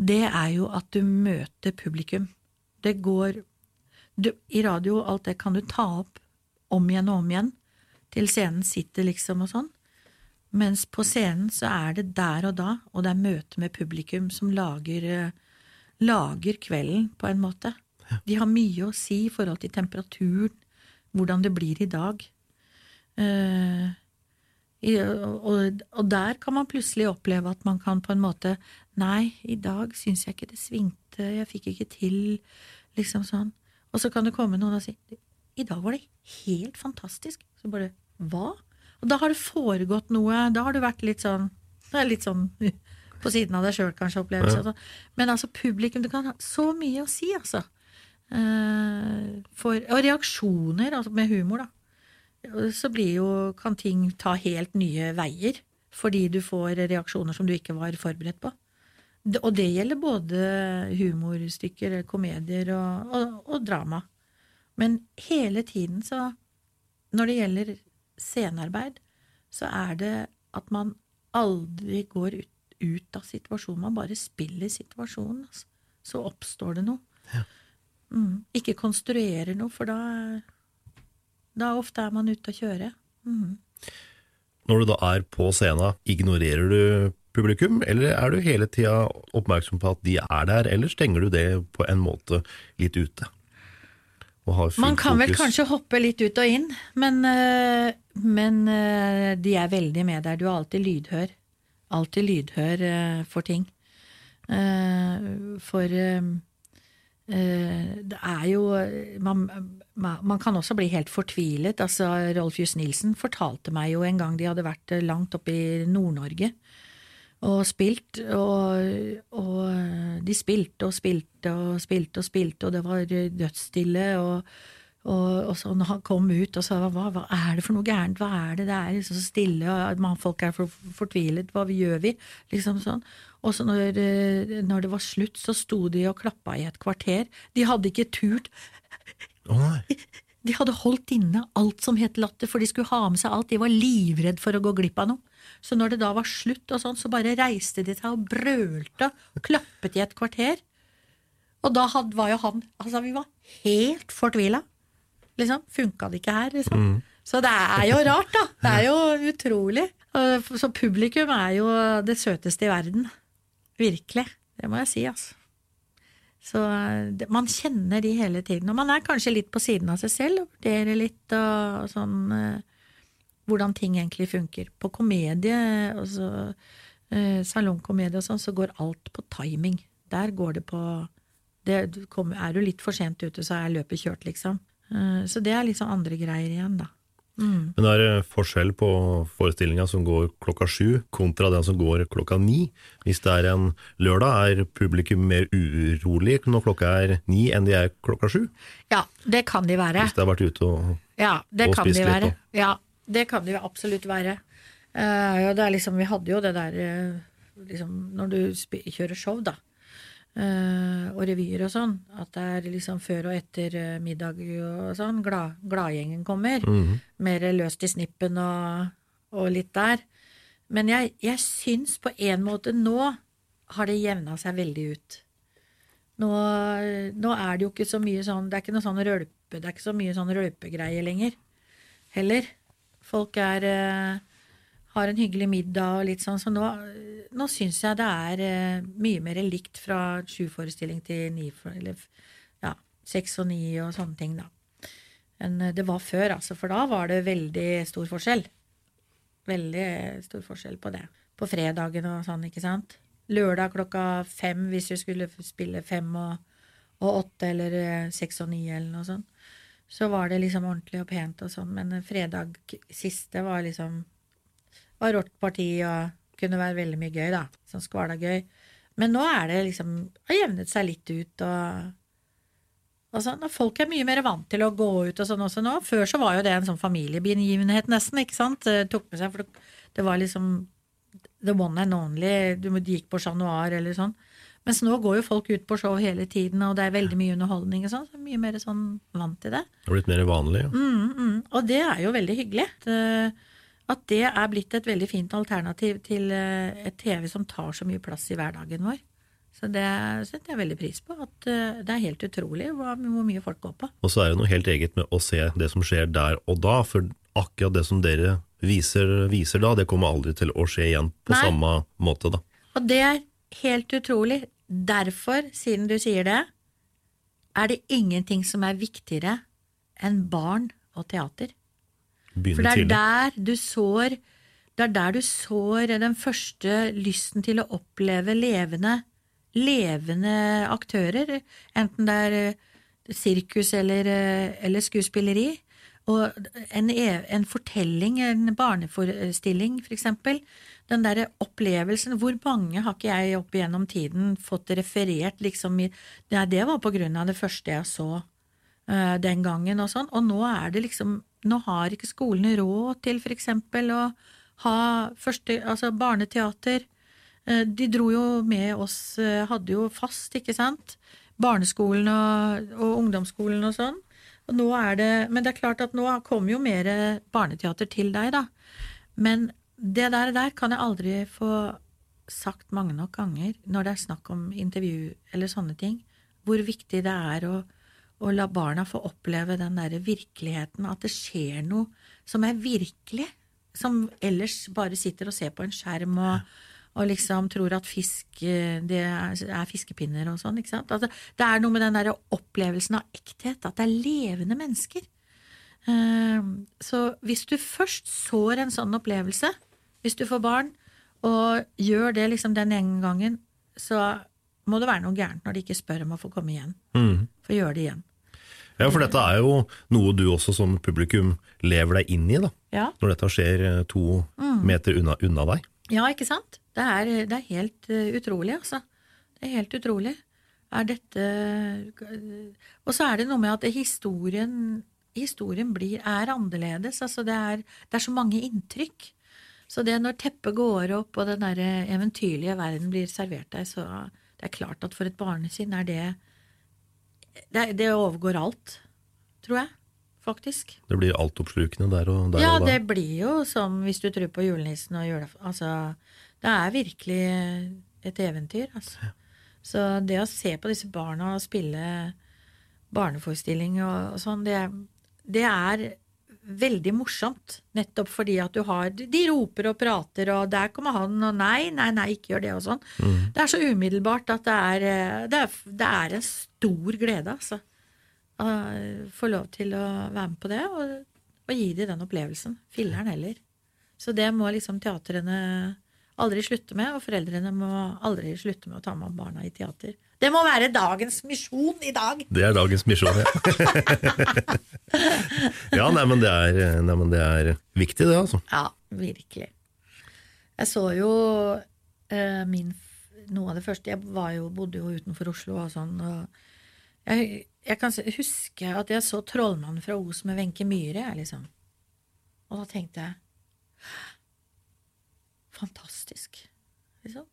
[0.00, 2.28] det er jo at du møter publikum.
[2.80, 3.42] Det går
[4.20, 6.20] du, I radio, alt det kan du ta opp
[6.72, 7.52] om igjen og om igjen,
[8.12, 9.68] til scenen sitter liksom og sånn.
[10.50, 14.28] Mens på scenen så er det der og da, og det er møte med publikum
[14.34, 15.36] som lager, eh,
[16.02, 17.72] lager kvelden, på en måte.
[18.26, 20.56] De har mye å si i forhold til temperaturen,
[21.16, 22.22] hvordan det blir i dag.
[23.18, 23.90] Uh,
[24.80, 28.54] i, og, og der kan man plutselig oppleve at man kan på en måte
[29.00, 32.16] Nei, i dag syns jeg ikke det svingte, jeg fikk ikke til,
[32.98, 33.52] liksom sånn.
[33.94, 34.92] Og så kan det komme noen og si
[35.56, 36.04] I dag var det
[36.44, 37.42] helt fantastisk.
[37.60, 38.52] Så bare Hva?
[39.00, 41.48] Og da har det foregått noe, da har du vært litt sånn
[42.06, 42.50] Litt sånn
[43.22, 44.60] på siden av deg sjøl, kanskje, opplevelse.
[44.60, 44.62] Ja.
[44.62, 45.12] altså.
[45.18, 47.60] Men altså, publikum, det kan ha så mye å si, altså.
[48.30, 51.68] Eh, for, og reaksjoner, altså med humor, da.
[52.72, 55.60] Så jo, kan ting ta helt nye veier,
[55.92, 58.52] fordi du får reaksjoner som du ikke var forberedt på.
[59.42, 60.44] Og det gjelder både
[60.96, 64.00] humorstykker, komedier og, og, og drama.
[64.80, 66.32] Men hele tiden så
[67.10, 67.70] Når det gjelder
[68.22, 69.00] scenearbeid,
[69.50, 70.92] så er det at man
[71.34, 73.80] aldri går ut, ut av situasjonen.
[73.82, 75.40] Man bare spiller situasjonen.
[75.48, 75.66] Altså.
[76.06, 77.02] Så oppstår det noe.
[78.10, 78.42] Mm.
[78.56, 79.98] Ikke konstruere noe, for da,
[81.58, 82.92] da ofte er man ute å kjøre.
[83.28, 83.58] Mm.
[84.70, 89.04] Når du da er på scenen, ignorerer du publikum, eller er du hele tida
[89.36, 91.46] oppmerksom på at de er der, eller stenger du det
[91.76, 92.42] på en måte
[92.82, 93.30] litt ute?
[94.48, 97.90] Og har Man kan vel kanskje hoppe litt ut og inn, men, øh,
[98.24, 100.38] men øh, de er veldig med der.
[100.40, 101.34] Du er alltid lydhør.
[101.94, 103.68] Alltid lydhør øh, for ting.
[104.50, 105.28] Eh,
[105.62, 105.86] for
[107.30, 108.64] det er jo
[109.22, 109.44] man,
[109.94, 111.80] man, kan også bli helt fortvilet.
[111.80, 115.54] Altså, Rolf Just Nilsen fortalte meg jo en gang de hadde vært øh, langt oppe
[115.54, 116.52] i Nord-Norge
[117.40, 118.82] og spilt, og,
[119.32, 124.50] og de spilte og spilte og spilte og spilte, og det var dødsstille, og,
[125.08, 127.86] og, og så når han kom ut og sa hva, hva er det for noe
[127.86, 131.54] gærent, hva er det, det er liksom så stille, og man, folk er for, fortvilet,
[131.56, 132.12] hva gjør vi,
[132.52, 133.00] liksom sånn.
[133.40, 136.76] Og så når, eh, når det var slutt, så sto de og klappa i et
[136.82, 137.30] kvarter.
[137.56, 138.50] De hadde ikke turt
[139.48, 139.78] oh,
[140.46, 143.48] de hadde holdt inne alt som het latter, for de skulle ha med seg alt.
[143.48, 145.38] De var livredd for å gå glipp av noe.
[145.64, 149.10] Så når det da var slutt, og sånn, så bare reiste de seg og brølte
[149.36, 150.60] og klappet i et kvarter.
[151.64, 153.26] Og da had, var jo han Altså, vi var
[153.64, 154.62] helt fortvila.
[155.40, 155.64] Liksom.
[155.72, 156.84] Funka det ikke her, liksom.
[156.84, 156.94] Mm.
[157.30, 158.44] Så det er jo rart, da.
[158.62, 159.88] Det er jo utrolig.
[160.60, 161.66] Så publikum er jo
[162.06, 163.10] det søteste i verden.
[163.80, 164.26] Virkelig.
[164.60, 165.36] Det må jeg si, altså.
[166.40, 166.60] Så
[167.28, 168.70] man kjenner de hele tiden.
[168.72, 172.32] Og man er kanskje litt på siden av seg selv og vurderer litt og sånn
[172.32, 172.62] eh,
[173.50, 174.70] hvordan ting egentlig funker.
[174.80, 175.58] På komedie,
[175.92, 176.30] altså
[177.12, 179.76] eh, salongkomedie og sånn, så går alt på timing.
[180.10, 180.80] Der går det på
[181.68, 184.58] det, Er du litt for sent ute, så er løpet kjørt, liksom.
[184.90, 186.90] Eh, så det er liksom andre greier igjen, da.
[187.40, 187.72] Mm.
[187.76, 188.88] Men er det forskjell på
[189.38, 192.66] forestillinga som går klokka sju, kontra den som går klokka ni.
[193.06, 193.70] Hvis det er en
[194.02, 198.44] lørdag, er publikum mer urolig når klokka er ni enn de er klokka sju?
[198.92, 200.04] Ja, det kan de være.
[200.04, 202.60] Hvis de har vært ute og Ja, det og kan de spist litt, Og...
[202.60, 202.74] Ja,
[203.06, 204.36] det kan de absolutt være.
[204.90, 207.18] Uh, ja, det er liksom, vi hadde jo det der uh,
[207.68, 209.54] liksom, Når du sp kjører show, da,
[211.16, 215.18] og revyer og sånn, at det er liksom før og etter eh, middag og sånn,
[215.26, 216.62] glad, gladgjengen kommer.
[216.62, 217.00] Mhm.
[217.26, 218.92] Mer løst i snippen og,
[219.34, 220.04] og litt der.
[220.70, 223.10] Men jeg, jeg syns på en måte nå
[223.74, 225.18] har det jevna seg veldig ut.
[226.20, 226.30] Nå,
[227.16, 229.64] nå er det jo ikke så mye sånn Det er ikke noe sånn rølpe, det
[229.64, 231.36] er ikke så mye sånn rølpegreier lenger.
[232.14, 232.46] Heller.
[233.00, 234.29] Folk er eh,
[234.94, 236.64] har en hyggelig middag og litt sånn, så nå,
[237.36, 242.00] nå syns jeg det er eh, mye mer likt fra sju-forestilling til ni, eller
[242.64, 242.74] ja,
[243.06, 244.48] seks og ni og sånne ting, da.
[245.40, 248.44] Enn eh, det var før, altså, for da var det veldig stor forskjell.
[249.50, 249.86] Veldig
[250.26, 251.06] stor forskjell på det.
[251.38, 252.98] På fredagen og sånn, ikke sant.
[253.30, 256.38] Lørdag klokka fem hvis vi skulle spille fem og,
[257.00, 259.28] og åtte eller eh, seks og ni eller noe sånt.
[259.90, 262.58] Så var det liksom ordentlig og pent og sånn, men fredag
[262.94, 264.04] siste var liksom
[265.00, 267.44] var rått parti og kunne være veldig mye gøy, da.
[267.68, 268.42] Sånn skvala gøy.
[269.00, 269.96] Men nå er det liksom
[270.28, 271.90] har jevnet seg litt ut og
[273.10, 275.64] og sånn, og Folk er mye mer vant til å gå ut og sånn også
[275.66, 275.80] nå.
[275.82, 278.62] Før så var jo det en sånn familiebegivenhet nesten, ikke sant.
[278.62, 279.64] Det tok med seg, for det,
[279.98, 280.52] det var liksom
[281.42, 282.54] the one and only.
[282.54, 284.14] Du gikk på Chat Noir eller sånn.
[284.68, 287.34] Mens nå går jo folk ut på show hele tiden, og det er veldig mye
[287.34, 288.06] underholdning og sånn.
[288.12, 288.84] Så mye mer sånn
[289.16, 289.64] vant til det.
[289.80, 290.66] Det har blitt mer vanlig.
[290.66, 290.70] Ja.
[290.70, 291.38] Mm, mm.
[291.50, 292.68] Og det er jo veldig hyggelig.
[292.76, 292.90] At,
[293.90, 297.86] at det er blitt et veldig fint alternativ til eh, et TV som tar så
[297.88, 299.00] mye plass i hverdagen vår.
[299.56, 299.86] Så det
[300.28, 301.16] setter jeg veldig pris på.
[301.18, 303.90] At eh, det er helt utrolig hvor, hvor mye folk går på.
[304.00, 306.62] Og så er det noe helt eget med å se det som skjer der og
[306.64, 310.90] da, for akkurat det som dere viser, viser da, det kommer aldri til å skje
[310.90, 311.42] igjen på Nei.
[311.44, 312.42] samme måte, da.
[312.78, 313.22] Og det er
[313.62, 314.44] helt utrolig.
[314.70, 316.40] Derfor, siden du sier det,
[317.58, 319.40] er det ingenting som er viktigere
[319.98, 321.50] enn barn og teater.
[322.34, 322.88] For det er tidlig.
[322.94, 324.16] der du sår
[324.78, 329.00] Det er der du sår den første lysten til å oppleve levende
[329.56, 331.40] levende aktører,
[331.78, 332.68] enten det er eh,
[333.10, 335.48] sirkus eller, eh, eller skuespilleri.
[336.10, 336.32] Og
[336.74, 340.40] en, e- en fortelling, en barneforestilling, for eksempel.
[340.90, 345.90] Den derre opplevelsen Hvor mange har ikke jeg opp igjennom tiden fått referert liksom i
[346.32, 350.08] Nei, det var på grunn av det første jeg så uh, den gangen og sånn.
[350.10, 354.02] Og nå er det liksom Nå har ikke skolene råd til for eksempel å
[354.64, 354.76] ha
[355.16, 356.84] første, altså barneteater.
[357.46, 360.96] Eh, De dro jo med oss, eh, hadde jo fast, ikke sant?
[361.40, 364.00] Barneskolen og, og ungdomsskolen og sånn.
[364.50, 368.10] Og nå er det, men det er klart at nå kommer jo mer barneteater til
[368.12, 368.44] deg, da.
[369.16, 371.78] Men det der, der kan jeg aldri få
[372.30, 376.00] sagt mange nok ganger når det er snakk om intervju eller sånne ting,
[376.44, 377.54] hvor viktig det er å,
[378.20, 381.88] å la barna få oppleve den derre virkeligheten, at det skjer noe
[382.28, 383.28] som er virkelig,
[383.76, 386.50] som ellers bare sitter og ser på en skjerm og,
[386.98, 390.92] og liksom tror at fisk eh, det er, er fiskepinner og sånn, ikke sant.
[390.92, 391.08] Altså,
[391.38, 395.06] det er noe med den derre opplevelsen av ekthet, at det er levende mennesker.
[395.88, 396.50] Eh,
[396.84, 399.52] Så hvis du først sår en sånn opplevelse,
[400.04, 400.74] hvis du får barn,
[401.24, 403.40] og gjør det liksom den ene gangen,
[403.76, 404.20] så
[404.70, 406.74] må det være noe gærent når de ikke spør om å få komme igjen.
[406.96, 407.26] Mm.
[407.44, 408.02] Få gjøre det igjen.
[408.80, 412.50] Ja, for dette er jo noe du også som publikum lever deg inn i, da.
[412.72, 412.86] Ja.
[413.02, 414.62] Når dette skjer eh, to Mm.
[414.66, 415.66] meter unna, unna deg.
[415.90, 416.58] Ja, ikke sant?
[416.74, 418.80] Det er, det er helt eh, utrolig, altså.
[419.36, 420.16] Det er helt utrolig.
[420.70, 421.22] Er dette
[422.86, 424.82] Og så er det noe med at historien,
[425.18, 427.00] historien blir, er annerledes.
[427.02, 427.56] Altså det er,
[427.90, 429.10] det er så mange inntrykk.
[429.70, 431.60] Så det når teppet går opp og den der
[431.94, 433.84] eventyrlige verden blir servert deg, så
[434.40, 436.04] det er klart at for et barnesinn er det
[437.50, 438.80] Det, det overgår alt,
[439.46, 439.70] tror jeg.
[440.20, 440.74] Faktisk.
[440.88, 442.74] Det blir altoppslukende der og, der Ja, og da.
[442.74, 445.40] det blir jo som hvis du tror på julenissen og julaften.
[445.48, 445.70] Altså,
[446.44, 447.22] det er virkelig
[448.04, 449.10] et eventyr, altså.
[449.64, 452.12] Så det å se på disse barna og spille
[452.96, 454.60] barneforestilling og, og sånn, det,
[455.24, 455.84] det er
[456.42, 457.60] veldig morsomt.
[457.76, 461.70] Nettopp fordi at du har De roper og prater, og der kommer han, og nei,
[461.74, 462.80] nei, nei, ikke gjør det, og sånn.
[463.34, 467.36] Det er så umiddelbart at det er, eh, det er, det er en stor glede,
[467.36, 467.60] altså.
[468.40, 468.48] Å
[469.12, 469.84] få lov til å
[470.14, 470.92] være med på det, og,
[471.44, 472.56] og gi dem den opplevelsen.
[472.72, 473.36] Filler'n heller.
[474.00, 475.76] Så det må liksom teatrene
[476.20, 477.70] aldri slutte med, og foreldrene må
[478.00, 479.92] aldri slutte med å ta med barna i teater.
[480.20, 482.20] Det må være dagens misjon i dag!
[482.28, 483.24] Det er dagens misjon, ja.
[485.78, 488.42] ja, nei, men det er, nei, men det er viktig, det, altså.
[488.52, 489.48] Ja, virkelig.
[490.60, 491.10] Jeg så jo
[492.12, 492.74] eh, min
[493.30, 496.40] Noe av det første Jeg var jo, bodde jo utenfor Oslo og sånn, og
[497.06, 501.46] jeg, jeg kan huske at jeg så 'Trollmannen fra Os' med Wenche Myhre, liksom.
[502.50, 503.14] Og da tenkte jeg
[505.60, 506.42] Fantastisk,
[507.04, 507.28] liksom.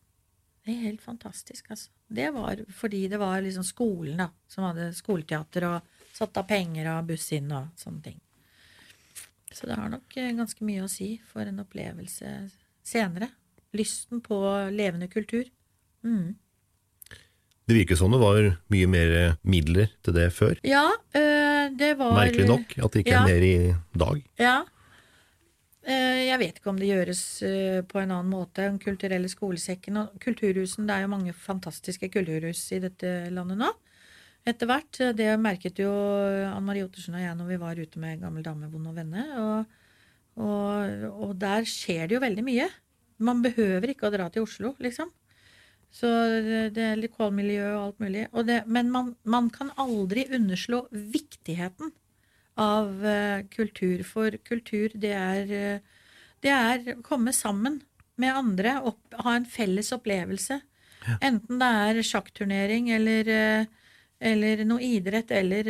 [0.68, 1.88] Det er helt fantastisk, altså.
[2.12, 6.90] Det var fordi det var liksom skolen, da, som hadde skoleteater og satt av penger
[6.92, 8.18] og buss inn og sånne ting.
[9.48, 12.34] Så det har nok eh, ganske mye å si for en opplevelse
[12.84, 13.30] senere.
[13.76, 14.36] Lysten på
[14.72, 15.48] levende kultur.
[16.04, 16.36] Mm.
[17.68, 18.42] Det virker som det var
[18.72, 19.14] mye mer
[19.44, 20.60] midler til det før.
[20.68, 23.24] Ja, øh, det var Merkelig nok at det ikke Ja.
[23.24, 24.22] er mer i dag.
[24.40, 24.56] Ja.
[25.86, 30.00] Eh, Jeg vet ikke om det gjøres eh, på en annen måte Den kulturelle skolesekken.
[30.02, 33.70] Og kulturhusen, det er jo mange fantastiske kulturhus i dette landet nå.
[34.48, 35.00] Etter hvert.
[35.16, 35.90] Det merket jo
[36.48, 39.24] Ann Marie Ottersen og jeg når vi var ute med Gammel dame, vond og venne.
[39.42, 39.78] Og,
[40.40, 42.68] og, og der skjer det jo veldig mye.
[43.18, 45.10] Man behøver ikke å dra til Oslo, liksom.
[45.90, 46.08] Så
[46.44, 48.26] det, er er lokalmiljø og alt mulig.
[48.46, 51.92] Det, men man, man kan aldri underslå viktigheten
[52.58, 54.02] av eh, kultur.
[54.06, 56.06] For kultur, det er, eh,
[56.44, 57.80] det er å komme sammen
[58.18, 60.60] med andre, opp, ha en felles opplevelse.
[61.24, 63.68] Enten det er sjakkturnering eller, eh,
[64.18, 65.68] eller noe idrett eller,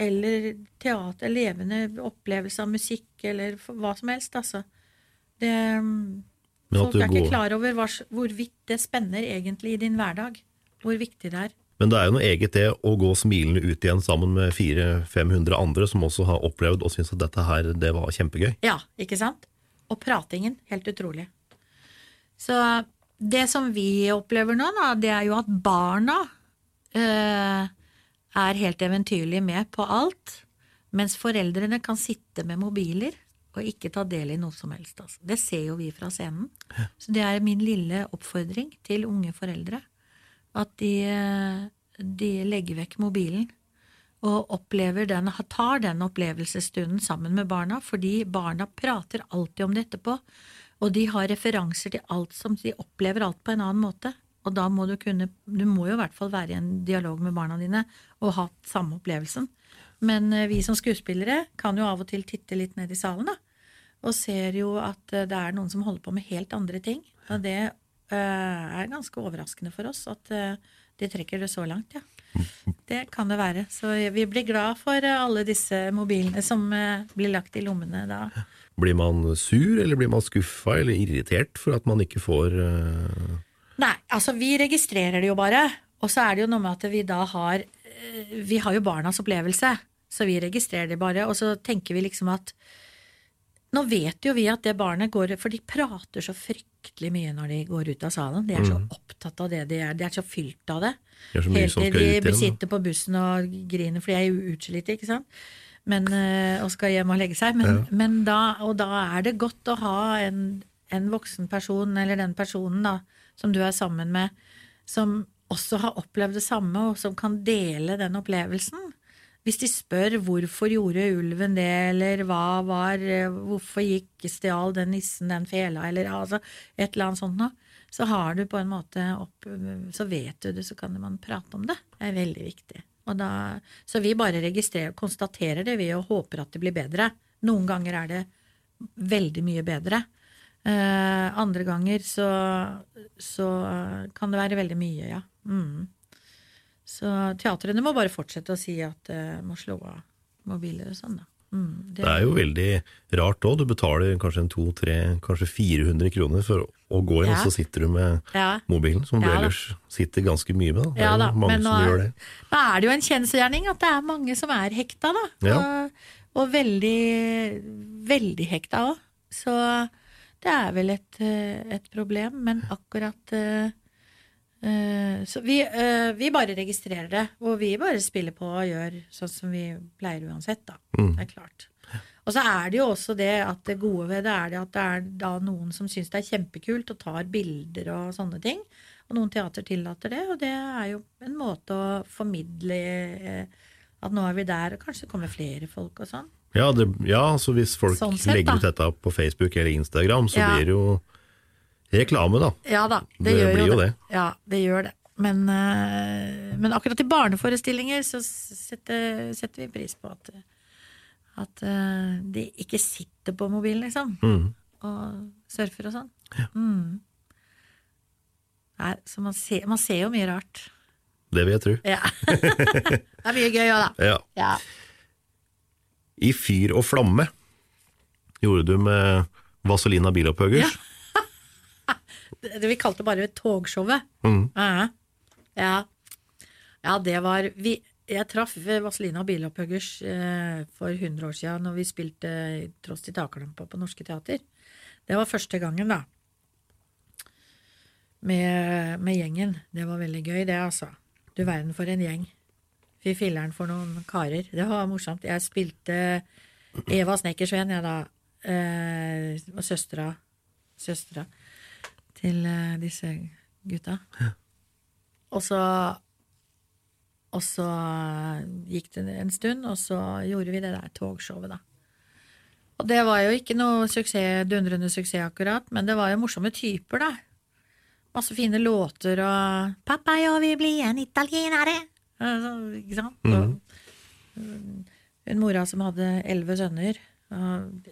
[0.00, 0.48] eller
[0.80, 4.62] teater, levende opplevelse av musikk eller hva som helst, altså.
[5.36, 5.52] Det,
[6.72, 10.40] folk du er ikke klar over hvorvidt det spenner egentlig i din hverdag.
[10.80, 11.52] Hvor viktig det er.
[11.80, 15.56] Men det er jo noe eget det å gå smilende ut igjen sammen med 400-500
[15.58, 18.54] andre som også har opplevd og syns at dette her, det var kjempegøy.
[18.64, 19.44] Ja, ikke sant?
[19.92, 21.26] Og pratingen, helt utrolig.
[22.40, 22.56] Så
[23.18, 26.16] det som vi opplever nå, da, det er jo at barna
[26.96, 27.68] øh,
[28.36, 30.40] er helt eventyrlig med på alt,
[30.96, 33.16] mens foreldrene kan sitte med mobiler
[33.56, 34.98] og ikke ta del i noe som helst.
[35.00, 35.20] Altså.
[35.24, 36.50] Det ser jo vi fra scenen.
[37.00, 39.80] Så det er min lille oppfordring til unge foreldre.
[40.56, 40.94] At de,
[41.98, 43.46] de legger vekk mobilen
[44.26, 49.86] og opplever den, tar den opplevelsesstunden sammen med barna, fordi barna prater alltid om det
[49.86, 50.16] etterpå,
[50.82, 54.12] og de har referanser til alt som de opplever alt på en annen måte.
[54.46, 57.18] Og da må du kunne Du må jo i hvert fall være i en dialog
[57.22, 57.82] med barna dine
[58.20, 59.48] og ha samme opplevelsen.
[60.06, 63.26] Men eh, vi som skuespillere kan jo av og til titte litt ned i salen,
[63.26, 63.34] da.
[64.06, 67.02] Og ser jo at eh, det er noen som holder på med helt andre ting.
[67.32, 67.72] Og det
[68.14, 70.54] er ganske overraskende for oss at eh,
[71.00, 72.04] de trekker det så langt, ja.
[72.86, 73.64] Det kan det være.
[73.72, 78.04] Så vi blir glad for eh, alle disse mobilene som eh, blir lagt i lommene
[78.08, 78.26] da.
[78.78, 83.34] Blir man sur, eller blir man skuffa eller irritert for at man ikke får uh...
[83.80, 85.66] Nei, altså vi registrerer det jo bare.
[86.04, 88.84] Og så er det jo noe med at vi da har eh, Vi har jo
[88.84, 89.72] barnas opplevelse,
[90.12, 91.26] så vi registrerer det bare.
[91.28, 92.54] Og så tenker vi liksom at
[93.76, 97.52] Nå vet jo vi at det barnet går For de prater så fryktelig mye når
[97.52, 98.46] de går ut av salen.
[98.48, 99.94] De er så opptatt av det de er.
[99.98, 100.94] De er så fylt av det.
[101.32, 104.96] Det Helt til de igjen, sitter på bussen og griner, for de er jo utslitte,
[104.96, 105.40] ikke sant.
[105.86, 107.58] Men, eh, og skal hjem og legge seg.
[107.58, 110.40] Men, men da, og da er det godt å ha en,
[110.94, 112.98] en voksen person, eller den personen da,
[113.38, 114.34] som du er sammen med,
[114.88, 115.20] som
[115.52, 118.92] også har opplevd det samme, og som kan dele den opplevelsen.
[119.46, 125.30] Hvis de spør hvorfor gjorde ulven det, eller hva var, hvorfor gikk stjal den nissen
[125.30, 126.40] den fela, eller altså
[126.74, 127.52] et eller annet sånt noe,
[127.94, 129.46] så har du på en måte opp,
[129.94, 131.78] så vet du det, så kan man prate om det.
[131.94, 132.82] Det er veldig viktig.
[133.14, 133.28] Da,
[133.86, 137.12] så vi bare registrerer konstaterer det vi, og håper at det blir bedre.
[137.46, 138.22] Noen ganger er det
[139.14, 140.02] veldig mye bedre.
[140.66, 142.26] Eh, andre ganger så,
[143.14, 143.46] så
[144.16, 145.22] kan det være veldig mye, ja.
[145.46, 145.86] Mm.
[146.86, 147.10] Så
[147.42, 149.98] teatrene må bare fortsette å si at uh, må slå av
[150.46, 151.24] mobiler og sånn, da.
[151.54, 152.70] Mm, Det er jo veldig
[153.18, 153.58] rart òg.
[153.58, 157.38] Du betaler kanskje en 200-300, kanskje 400 kroner for å gå inn, Ja.
[157.40, 158.60] og så sitter du med Ja.
[158.68, 160.82] mobilen, som du Ja ellers sitter ganske mye med.
[160.84, 160.90] Da.
[160.90, 162.12] Det er jo mange men som nå, gjør det.
[162.52, 165.56] nå er det jo en kjensgjerning at det er mange som er hekta, da.
[165.56, 165.90] Og,
[166.36, 167.62] og veldig,
[168.06, 168.98] veldig hekta òg.
[169.32, 169.54] Så
[170.42, 172.42] det er vel et, eh, et problem.
[172.44, 173.70] Men akkurat Eh,
[175.26, 179.30] så vi, eh, vi bare registrerer det, og vi bare spiller på og gjør sånn
[179.30, 179.68] som vi
[180.00, 180.78] pleier uansett, da.
[180.98, 181.12] Mm.
[181.16, 181.68] Det er klart.
[182.26, 184.72] Og så er det jo også det at det gode ved det er det at
[184.74, 188.58] det er da noen som syns det er kjempekult og tar bilder og sånne ting.
[189.06, 192.78] Og noen teater tillater det, og det er jo en måte å formidle
[193.30, 193.44] eh,
[194.02, 196.26] at nå er vi der, og kanskje kommer flere folk og sånn.
[196.56, 200.26] Ja, det, ja, så hvis folk Sånn sett, legger ut dette på Facebook eller Instagram,
[200.32, 200.48] så Ja.
[200.56, 201.00] blir det jo
[201.94, 202.50] reklame, da.
[202.70, 203.86] Ja da, det, Det gjør blir jo det.
[203.86, 204.14] det.
[204.16, 204.92] Ja, det gjør det.
[205.16, 210.30] Men, eh, men akkurat i barneforestillinger så setter, setter vi pris på at,
[211.40, 214.16] at eh, de ikke sitter på mobilen, liksom.
[214.20, 214.50] Mm.
[214.84, 216.10] Og surfer og sånn.
[216.52, 216.98] Mm.
[218.76, 220.66] Nei, så man ser, man ser jo mye rart.
[221.32, 221.76] Det vil jeg tro.
[221.86, 222.02] Ja.
[222.28, 224.10] det er mye gøy òg, da.
[224.10, 224.18] Ja.
[224.36, 224.50] Ja.
[226.16, 227.26] I Fyr og flamme
[228.44, 229.32] gjorde du med
[229.66, 230.76] Vazelina Bilopphøggers.
[230.76, 230.85] Det
[232.40, 234.06] vi kalte det bare togshowet.
[234.24, 234.50] Mm.
[234.54, 234.88] Ja.
[235.54, 235.76] ja.
[236.86, 241.86] Ja, det var vi, Jeg traff Vazelina Bilopphøggers eh, for 100 år siden når vi
[241.88, 242.30] spilte
[242.84, 244.38] Tross til taklampa på Norske Teater.
[245.06, 246.04] Det var første gangen, da.
[248.26, 249.56] Med, med gjengen.
[249.70, 250.88] Det var veldig gøy, det, altså.
[251.34, 252.24] Du verden for en gjeng.
[253.02, 254.48] Fy filler'n for noen karer.
[254.50, 255.26] Det var morsomt.
[255.26, 255.98] Jeg spilte
[256.90, 257.96] Eva Snekkersveen, jeg, da.
[258.46, 260.08] Eh, og søstera.
[260.78, 261.26] Søstera
[262.16, 263.12] til eh, disse
[263.68, 263.98] gutta.
[265.30, 265.60] Og så
[267.36, 267.66] Og så
[268.70, 271.58] gikk det en stund, og så gjorde vi det der togshowet, da.
[272.80, 276.52] Og det var jo ikke noe suksess, dundrende suksess akkurat, men det var jo morsomme
[276.54, 277.10] typer, da.
[278.16, 281.84] Masse fine låter og 'Pappa, jeg vil bli en italienere'.
[282.80, 283.18] Ikke sant?
[283.24, 283.60] Og,
[285.26, 286.96] hun mora som hadde elleve sønner,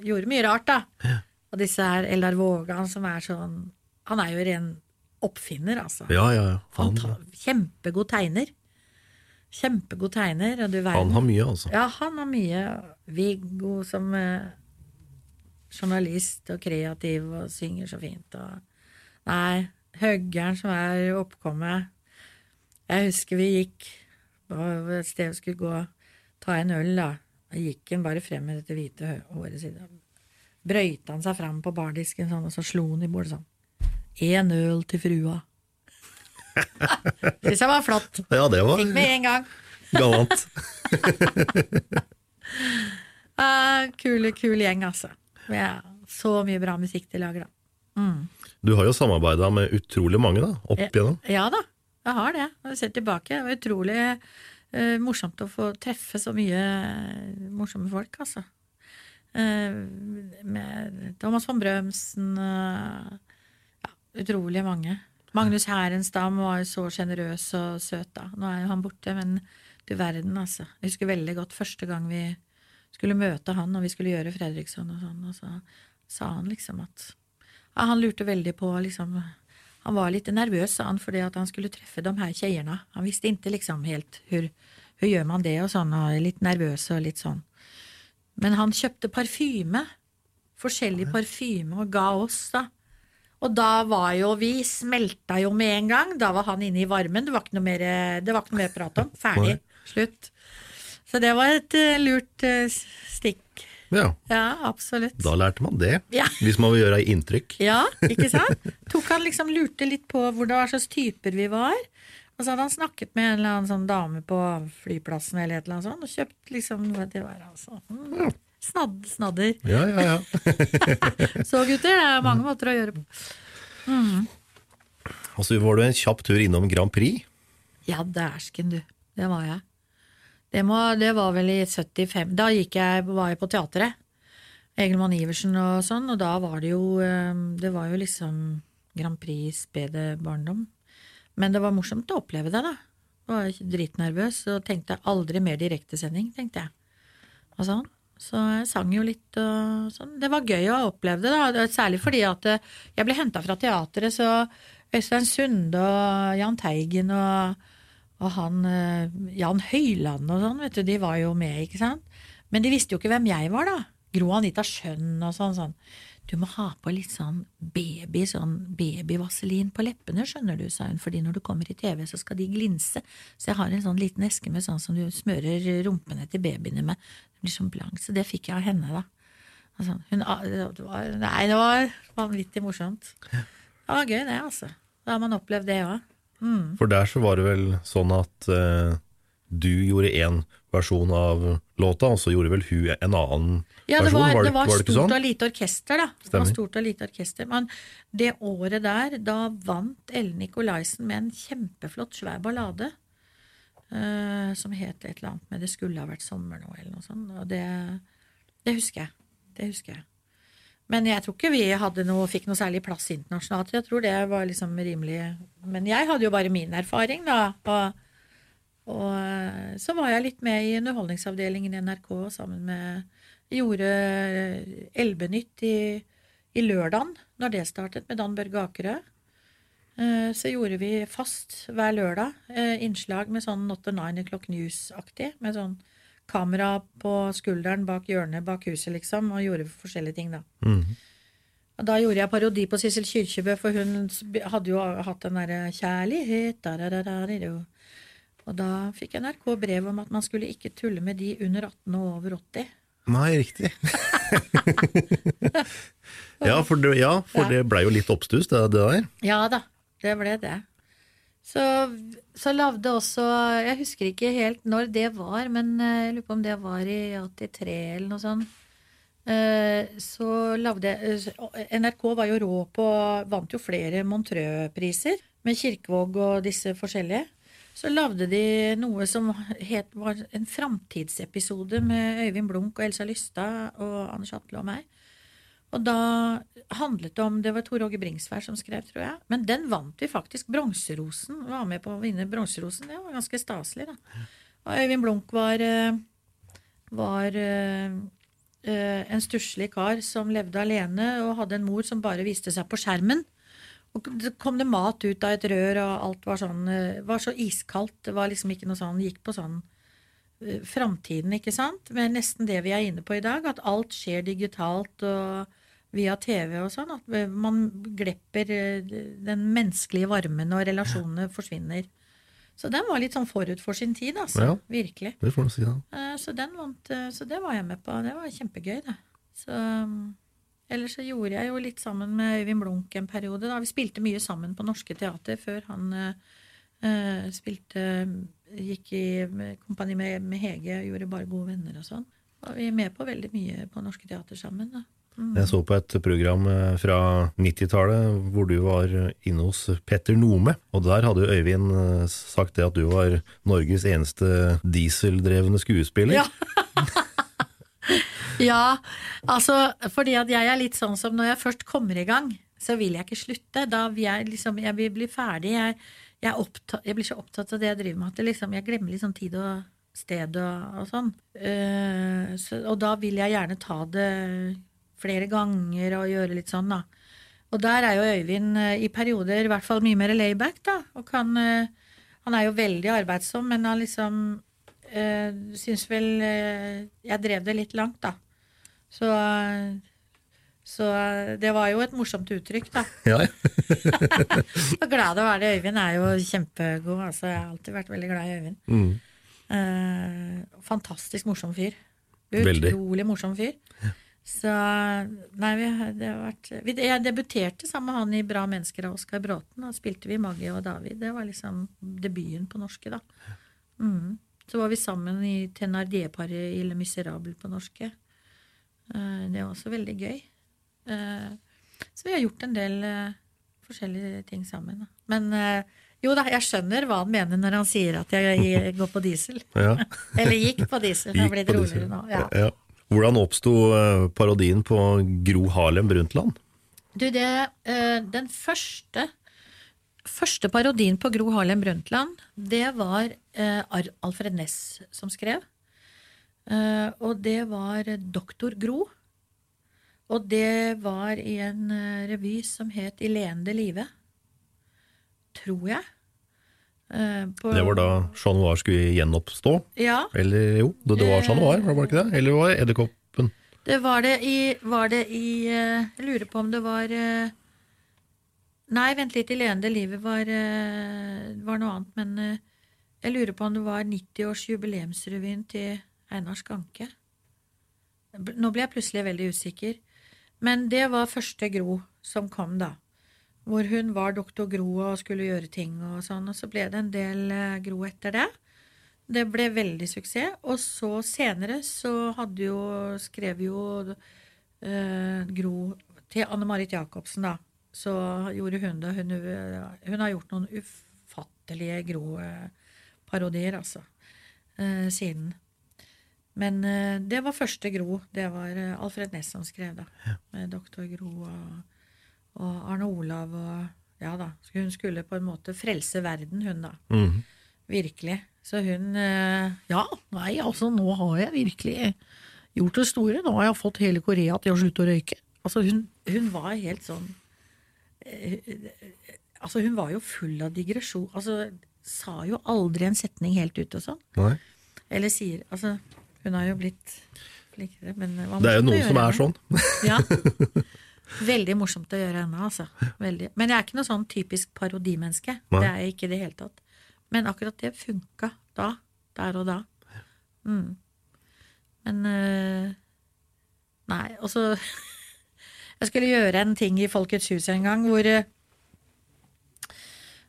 [0.01, 0.81] gjorde mye rart, da.
[1.53, 3.72] Og disse her Eldar Vågan, som er sånn
[4.11, 4.67] Han er jo ren
[5.25, 6.07] oppfinner, altså.
[6.13, 6.59] Ja, ja, ja.
[6.77, 8.51] Han, han Kjempegod tegner.
[9.55, 11.71] Kjempegod tegner, han har mye, altså.
[11.73, 12.63] Ja, han har mye.
[13.15, 14.51] Viggo som eh,
[15.73, 18.37] journalist og kreativ og synger så fint.
[18.41, 18.87] Og,
[19.31, 19.69] nei,
[20.01, 21.93] Høggern som er oppkommet.
[22.91, 23.87] Jeg husker vi gikk
[24.51, 25.85] et sted vi skulle gå
[26.45, 27.13] ta en øl, da.
[27.49, 29.79] Da gikk han bare frem med dette hvite håret sitt.
[30.65, 33.47] Brøyta han seg fram på bardisken sånn, og så slo han i bordet sånn.
[34.23, 35.41] En øl til frua.
[37.43, 38.21] Syns jeg var flott.
[38.31, 39.47] Ja, det var Fikk med en gang.
[39.95, 40.35] galant.
[43.43, 45.09] uh, kule, kul gjeng, altså.
[45.51, 47.51] Ja, så mye bra musikk de lager, da.
[48.01, 48.21] Mm.
[48.65, 51.19] Du har jo samarbeida med utrolig mange, da, opp igjennom.
[51.31, 51.61] Ja da,
[52.07, 52.49] jeg har det.
[52.62, 57.51] Når jeg ser tilbake, det var utrolig uh, morsomt å få treffe så mye eh,
[57.51, 58.41] morsomme folk, altså.
[59.35, 59.73] Uh,
[60.47, 63.19] med Thomas von Brømsen Ja,
[64.15, 64.99] utrolig mange.
[65.35, 68.29] Magnus Herenstam var jo så sjenerøs og søt, da.
[68.39, 69.41] Nå er jo han borte, men
[69.89, 70.67] du verden, altså.
[70.81, 72.23] Jeg husker veldig godt første gang vi
[72.95, 75.51] skulle møte han, og vi skulle gjøre Fredriksson og sånn, og så
[76.11, 77.09] sa han liksom at
[77.75, 79.17] ja, han lurte veldig på liksom
[79.85, 82.79] Han var litt nervøs, sa han, fordi at han skulle treffe de her kjeierne.
[82.95, 84.47] Han visste ikke liksom helt hvor,
[84.97, 87.43] hvor gjør man det, og sånn, og litt nervøs og litt sånn.
[88.41, 89.83] Men han kjøpte parfyme.
[90.57, 92.62] Forskjellig parfyme, og ga oss, da.
[93.45, 96.15] Og da var jo Vi smelta jo med en gang.
[96.21, 97.27] Da var han inne i varmen.
[97.27, 97.85] Det var ikke noe mer,
[98.25, 99.11] det var ikke noe mer prat om.
[99.21, 99.59] Ferdig.
[99.89, 100.31] Slutt.
[101.05, 103.67] Så det var et eh, lurt eh, stikk.
[103.95, 105.15] Ja, Ja, absolutt.
[105.23, 106.01] da lærte man det.
[106.11, 106.25] Ja.
[106.43, 107.59] Hvis man vil gjøre inntrykk.
[107.63, 108.65] Ja, ikke sant?
[108.91, 111.77] Tok han liksom lurte litt på hvordan hva slags typer vi var.
[112.35, 114.41] Og så hadde han snakket med en eller annen sånn dame på
[114.81, 118.33] flyplassen eller et eller annet sånt, og kjøpt liksom Det var altså mm,
[118.65, 119.53] snadd, Snadder.
[119.69, 120.17] Ja, ja, ja.
[121.51, 123.05] Så gutter, det er mange måter å gjøre på.
[123.91, 124.25] Mm.
[125.35, 127.27] Og så var du en kjapp tur innom Grand Prix.
[127.89, 128.81] Ja, dæsken, du.
[129.15, 129.61] Det var jeg.
[130.55, 132.33] Det, må, det var vel i 75.
[132.39, 132.71] Da jeg,
[133.09, 133.99] var jeg på teatret.
[134.79, 138.39] Egelmann Iversen og sånn, og da var det jo eh, Det var jo liksom
[138.99, 140.65] Grand Prix spede barndom.
[141.39, 142.75] Men det var morsomt å oppleve det, da.
[143.25, 146.75] Jeg var dritnervøs og tenkte aldri mer direktesending, tenkte jeg.
[147.59, 147.87] Og sånn.
[148.25, 150.16] Så jeg sang jo litt og sånn.
[150.22, 151.66] Det var gøy å oppleve det, da.
[151.70, 154.47] Særlig fordi at eh, jeg ble henta fra teatret, så
[154.95, 157.70] Øystein Sunde og Jahn Teigen og
[158.22, 162.20] og han eh, Jan Høyland og sånn, vet du, de var jo med, ikke sant?
[162.55, 163.79] Men de visste jo ikke hvem jeg var, da.
[164.14, 165.57] Gro Anita Schjønn og sånn.
[165.57, 165.75] sånn.
[166.31, 171.01] Du må ha på litt sånn baby, sånn babyvaselin på leppene, skjønner du, sa hun,
[171.03, 173.03] fordi når du kommer i TV, så skal de glinse.
[173.37, 176.87] Så jeg har en sånn liten eske med sånn som du smører rumpene til babyene
[176.87, 177.11] med.
[177.37, 178.01] Det blir sånn blank.
[178.01, 179.05] Så det fikk jeg av henne, da.
[179.83, 183.12] Sånn, hun, det var, nei, det var vanvittig morsomt.
[183.29, 184.70] Det var gøy, det, altså.
[185.05, 186.11] Da har man opplevd det òg.
[186.45, 186.77] Mm.
[186.81, 188.97] For der så var det vel sånn at eh,
[189.49, 190.41] du gjorde én
[190.75, 191.45] versjon av
[191.81, 193.55] låta, og så gjorde vel hun en annen
[193.91, 194.20] Ja, versjon?
[194.20, 195.14] var, var, det var var det stort sånn?
[195.16, 196.09] og lite orkester, da.
[196.22, 197.49] Det var stort og lite orkester.
[197.51, 197.68] Men
[198.12, 202.93] det året der, da vant Ellen Nicolaisen med en kjempeflott, svær ballade.
[203.95, 207.03] Uh, som het et eller annet med 'Det skulle ha vært sommer nå', eller noe
[207.05, 207.31] sånt.
[207.39, 208.01] Og det,
[208.64, 209.11] det husker jeg.
[209.55, 210.05] Det husker jeg.
[210.93, 213.72] Men jeg tror ikke vi hadde noe, fikk noe særlig plass internasjonalt.
[213.72, 217.55] Jeg tror det var liksom rimelig Men jeg hadde jo bare min erfaring, da.
[217.64, 218.04] Og,
[218.87, 223.05] og eh, så var jeg litt med i Underholdningsavdelingen i NRK sammen med
[223.55, 225.76] Gjorde eh, Elbenytt i,
[226.55, 228.97] i lørdagen, når det startet, med Dan Børge Akerø.
[229.97, 234.49] Eh, Så gjorde vi fast hver lørdag eh, innslag med sånn Not the Nine O'Clock
[234.51, 235.35] News-aktig.
[235.41, 235.78] Med sånn
[236.30, 240.43] kamera på skulderen bak hjørnet bak huset, liksom, og gjorde forskjellige ting, da.
[240.64, 240.97] Mhm.
[241.74, 244.09] Og da gjorde jeg parodi på Sissel Kyrkjebø, for hun
[244.47, 247.64] hadde jo hatt den derre 'Kjærlighet', da, da, da, da, da, da.
[248.45, 251.95] Og da fikk NRK brev om at man skulle ikke tulle med de under 18
[251.97, 252.67] og over 80.
[253.15, 253.71] Nei, riktig.
[256.45, 257.49] ja, for det, ja, for Ja.
[257.53, 259.09] det blei jo litt oppstuss, det, det der.
[259.25, 259.63] Ja da,
[260.03, 260.55] det ble det.
[261.45, 261.61] Så,
[262.41, 263.21] så lagde også
[263.67, 266.89] Jeg husker ikke helt når det var, men eh, jeg lurer på om det var
[266.89, 268.49] i 83 eller noe sånt.
[269.29, 270.95] Eh, Så lagde
[271.81, 272.87] NRK var jo rå på
[273.29, 277.27] Vant jo flere Montreux-priser med Kirkevåg og disse forskjellige.
[277.75, 278.45] Så lagde de
[278.79, 284.61] noe som het, var en framtidsepisode med Øyvind Blunk og Elsa Lystad og Anders Atle
[284.61, 284.85] og meg.
[285.75, 285.97] Og da
[286.79, 289.16] handlet det om Det var Tor Åge Bringsvær som skrev, tror jeg.
[289.33, 290.47] Men den vant vi faktisk.
[290.55, 291.43] Bronserosen.
[291.51, 292.87] Var med på å vinne Bronserosen.
[292.91, 294.22] Det var ganske staselig, da.
[294.64, 295.99] Og Øyvind Blunk var, eh,
[296.95, 297.99] var eh,
[298.62, 302.70] eh, en stusslig kar som levde alene og hadde en mor som bare viste seg
[302.70, 303.25] på skjermen.
[303.95, 307.23] Og det kom det mat ut av et rør, og alt var sånn eh, var
[307.23, 308.01] så iskaldt.
[308.09, 309.61] Det var liksom ikke noe sånn Gikk på sånn
[310.43, 311.93] eh, framtiden, ikke sant?
[311.95, 315.61] Men nesten det vi er inne på i dag, at alt skjer digitalt og
[315.95, 316.97] via TV og sånn.
[316.97, 318.97] At man glepper eh,
[319.31, 321.87] den menneskelige varmen, og relasjonene forsvinner.
[322.59, 324.43] Så den var litt sånn forut for sin tid, altså.
[324.43, 324.59] Ja.
[324.71, 325.15] Virkelig.
[325.23, 325.79] Det får du si, da.
[326.23, 327.95] Så den vant, så det var jeg med på.
[328.03, 328.95] Det var kjempegøy, det.
[329.35, 330.15] Så um,
[330.75, 333.49] Ellers så gjorde jeg jo litt sammen med Øyvind Blunk en periode.
[333.49, 333.61] da.
[333.62, 336.35] Vi spilte mye sammen på Norske Teater før han eh,
[336.85, 337.85] eh, spilte
[338.55, 339.07] Gikk i
[339.64, 342.05] kompani med, med Hege, gjorde bare gode venner og sånn.
[342.45, 344.68] Og vi er med på veldig mye på Norske Teater sammen.
[344.70, 344.85] da.
[345.14, 345.37] Mm.
[345.39, 346.99] Jeg så på et program eh, fra
[347.39, 348.91] 90-tallet hvor du var
[349.22, 353.20] inne hos Petter Nome, og der hadde jo Øyvind eh, sagt det at du var
[353.47, 356.22] Norges eneste dieseldrevne skuespiller.
[356.22, 356.27] Ja.
[358.43, 358.78] Ja,
[359.30, 359.55] altså
[359.95, 362.97] fordi at jeg er litt sånn som når jeg først kommer i gang, så vil
[362.97, 363.66] jeg ikke slutte.
[363.70, 365.55] Da vil jeg liksom Jeg vil bli ferdig.
[365.55, 365.76] Jeg,
[366.24, 368.95] jeg, opptatt, jeg blir så opptatt av det jeg driver med at liksom, jeg glemmer
[368.95, 369.64] liksom tid og
[369.95, 371.12] sted og, og sånn.
[371.39, 374.11] Uh, så, og da vil jeg gjerne ta det
[375.05, 376.82] flere ganger og gjøre litt sånn, da.
[377.55, 380.80] Og der er jo Øyvind eh, i perioder i hvert fall mye mer layback, da.
[380.99, 381.68] Og kan eh,
[382.24, 384.14] Han er jo veldig arbeidsom, men han liksom
[384.97, 386.07] øh, syns vel
[387.05, 388.14] jeg drev det litt langt, da.
[388.95, 389.09] Så,
[390.63, 390.91] så
[391.41, 392.85] det var jo et morsomt uttrykk, da.
[393.13, 393.19] Ja,
[394.83, 395.51] Og glad å være det.
[395.59, 397.03] Øyvind er jo kjempegod.
[397.09, 398.61] Altså, jeg har alltid vært veldig glad i Øyvind.
[398.71, 398.95] Mm.
[399.55, 401.77] Eh, fantastisk morsom fyr.
[402.35, 402.73] Veldig.
[402.73, 403.55] Utrolig morsom fyr.
[404.25, 405.66] Så Nei, vi,
[405.99, 409.66] det har vært vi, Jeg debuterte sammen med han i Bra mennesker av Oskar Bråten.
[409.66, 410.97] Da spilte vi Maggie og David.
[411.03, 413.03] Det var liksom debuten på norske, da.
[413.83, 414.16] Mm.
[414.49, 417.91] Så var vi sammen i Thenardier-paret i Le Miserable på norske.
[418.93, 420.19] Eh, det var også veldig gøy.
[420.93, 421.31] Eh,
[421.94, 423.16] så vi har gjort en del eh,
[423.65, 424.85] forskjellige ting sammen.
[425.11, 425.31] Men
[426.05, 429.40] jo da, jeg skjønner hva han mener når han sier at jeg går på diesel.
[429.56, 429.78] Ja.
[430.20, 431.15] Eller gikk på diesel.
[431.16, 432.05] Det har blitt roligere nå.
[432.12, 432.27] Ja.
[432.44, 432.52] Ja.
[432.93, 433.52] Hvordan oppsto
[434.15, 434.77] parodien på
[435.27, 436.36] Gro Harlem Brundtland?
[436.94, 437.31] Du, det,
[438.12, 439.09] den første,
[440.06, 445.43] første parodien på Gro Harlem Brundtland, det var Alfred Ness som skrev.
[446.45, 448.85] Eh, og det var Doktor Gro.
[450.12, 453.87] Og det var i en eh, revy som het I leende live.
[455.35, 455.85] Tror jeg.
[456.95, 459.55] Uh, på- Det var da Chat Noir skulle gjenoppstå?
[459.81, 460.05] Ja.
[460.15, 462.19] Eller jo, det, det var Chat Noir, var det ikke det?
[462.19, 463.31] Eller var det Edderkoppen?
[463.65, 466.93] Det var det i Var det i uh, Jeg lurer på om det var
[468.75, 469.31] Nei, vent litt.
[469.33, 470.29] I leende livet var,
[471.47, 472.39] var noe annet, men
[473.05, 475.83] jeg lurer på om det var 90-års-jubileumsrevyen til
[476.15, 476.89] Einar Skanke.
[478.15, 479.78] Nå ble jeg plutselig veldig usikker.
[480.45, 482.74] Men det var første Gro som kom, da.
[483.45, 486.81] hvor hun var doktor Gro og skulle gjøre ting og sånn, og så ble det
[486.81, 488.27] en del eh, Gro etter det.
[489.05, 490.39] Det ble veldig suksess.
[490.49, 492.61] Og så senere så hadde jo
[493.01, 495.74] Skrev jo eh, Gro
[496.12, 497.36] til Anne Marit Jacobsen, da.
[497.74, 497.93] Så
[498.36, 498.93] gjorde hun det.
[498.97, 499.15] Hun,
[499.91, 503.82] hun har gjort noen ufattelige Gro-parodier, altså,
[504.57, 505.32] eh, siden.
[506.40, 508.01] Men eh, det var første Gro.
[508.15, 509.86] Det var eh, Alfred Næss som skrev det.
[510.35, 511.56] Med doktor Gro og,
[512.43, 514.32] og Arne Olav og Ja da.
[514.52, 516.74] Hun skulle på en måte frelse verden, hun, da.
[516.93, 517.23] Mhm.
[517.70, 518.19] Virkelig.
[518.44, 521.94] Så hun eh, Ja, nei, altså, nå har jeg virkelig
[522.59, 523.23] gjort det store.
[523.24, 525.16] Nå har jeg fått hele Korea til å slutte å røyke.
[525.47, 527.06] Altså, hun, hun var helt sånn
[529.44, 531.06] Altså, hun var jo full av digresjon.
[531.16, 531.48] Altså,
[531.85, 534.01] sa jo aldri en setning helt ut og sånn.
[534.19, 534.35] Nei.
[534.93, 535.77] Eller sier Altså,
[536.25, 536.97] hun har jo blitt
[537.55, 539.37] flinkere, men det var Det er jo noen som er sånn.
[539.91, 540.01] Ja.
[541.35, 542.65] Veldig morsomt å gjøre henne, altså.
[542.99, 543.29] Veldig.
[543.39, 545.37] Men jeg er ikke noe sånn typisk parodimenneske.
[545.53, 545.61] Nei.
[545.61, 546.63] Det er jeg ikke i det hele tatt.
[547.15, 548.71] Men akkurat det funka da.
[549.15, 549.61] Der og da.
[550.49, 550.75] Mm.
[551.85, 552.73] Men øh,
[553.93, 554.57] Nei, og så
[555.81, 558.25] Jeg skulle gjøre en ting i Folkets hus en gang hvor øh,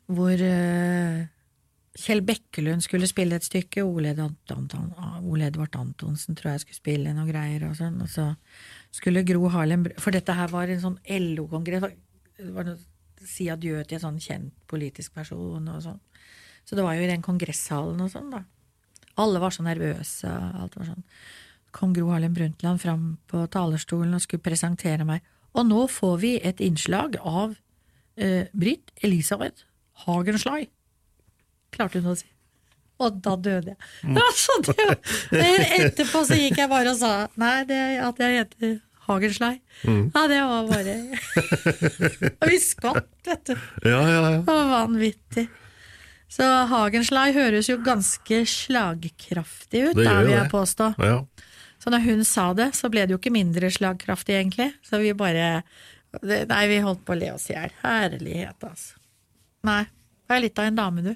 [0.06, 1.24] Hvor øh,
[1.96, 3.84] Kjell Bekkelund skulle spille et stykke.
[3.84, 4.90] Ole, Anton,
[5.24, 7.64] Ole Edvard Antonsen tror jeg skulle spille noen greier.
[7.70, 8.28] Og sånn, og så
[8.94, 11.88] skulle Gro Harlem For dette her var en sånn LO-kongress.
[13.26, 16.02] Si adjø til en sånn kjent politisk person og sånn.
[16.66, 18.42] Så det var jo i den kongresshallen og sånn, da.
[19.22, 20.28] Alle var så nervøse.
[20.28, 21.04] Alt var sånn.
[21.76, 25.24] Kom Gro Harlem Brundtland fram på talerstolen og skulle presentere meg.
[25.56, 27.56] Og nå får vi et innslag av
[28.20, 29.64] eh, Britt Elisabeth
[30.04, 30.68] Hagenslay.
[31.76, 32.26] Klarte hun å si.
[33.04, 33.78] Og da døde jeg.
[34.26, 35.46] Altså, det,
[35.84, 38.74] etterpå så gikk jeg bare og sa nei, det, at jeg heter
[39.06, 39.60] Hagenslay.
[39.84, 40.94] Ja, det var bare
[42.42, 43.54] Og vi skvatt, vet du.
[43.86, 44.30] Ja, ja, ja.
[44.40, 45.44] Det var vanvittig.
[46.32, 50.50] Så Hagenslei høres jo ganske slagkraftig ut, Det da vil jeg det.
[50.56, 50.88] påstå.
[51.04, 51.20] ja.
[51.78, 54.72] Så når hun sa det, så ble det jo ikke mindre slagkraftig, egentlig.
[54.82, 55.60] Så vi bare
[56.24, 57.74] Nei, vi holdt på å le oss i hjel.
[57.84, 58.96] Herlighet, altså.
[59.68, 59.82] Nei.
[60.26, 61.12] Du er litt av en dame, du.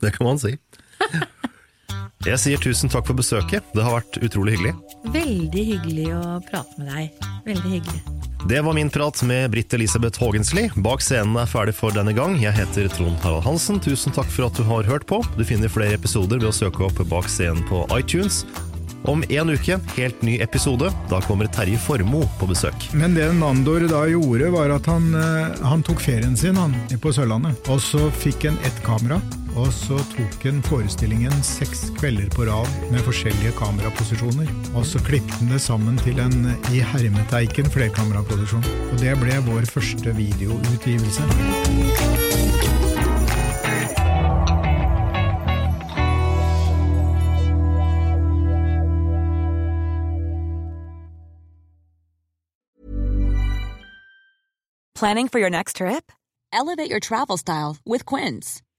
[0.00, 0.56] Det kan man si.
[2.28, 3.64] Jeg sier tusen takk for besøket.
[3.72, 4.74] Det har vært utrolig hyggelig.
[5.14, 7.28] Veldig hyggelig å prate med deg.
[7.46, 8.02] Veldig hyggelig.
[8.48, 10.66] Det var min prat med Britt Elisabeth Haagensli.
[10.84, 12.38] Bak scenen er ferdig for denne gang.
[12.40, 13.80] Jeg heter Trond Harald Hansen.
[13.80, 15.20] Tusen takk for at du har hørt på.
[15.36, 18.44] Du finner flere episoder ved å søke opp Bak scenen på iTunes.
[19.08, 20.92] Om en uke, helt ny episode.
[21.08, 22.88] Da kommer Terje Formoe på besøk.
[22.92, 27.12] Men det Nandor da gjorde, var at han, eh, han tok ferien sin han, på
[27.12, 27.56] Sørlandet.
[27.72, 29.20] Og så fikk han ett kamera,
[29.58, 34.50] og så tok han forestillingen seks kvelder på rad med forskjellige kameraposisjoner.
[34.74, 38.64] Og så klippet han det sammen til en i hermeteiken flerkameraproduksjon.
[38.92, 41.26] Og det ble vår første videoutgivelse.
[55.00, 56.12] Planning for your next trip?
[56.52, 58.60] Elevate your travel style with Quince.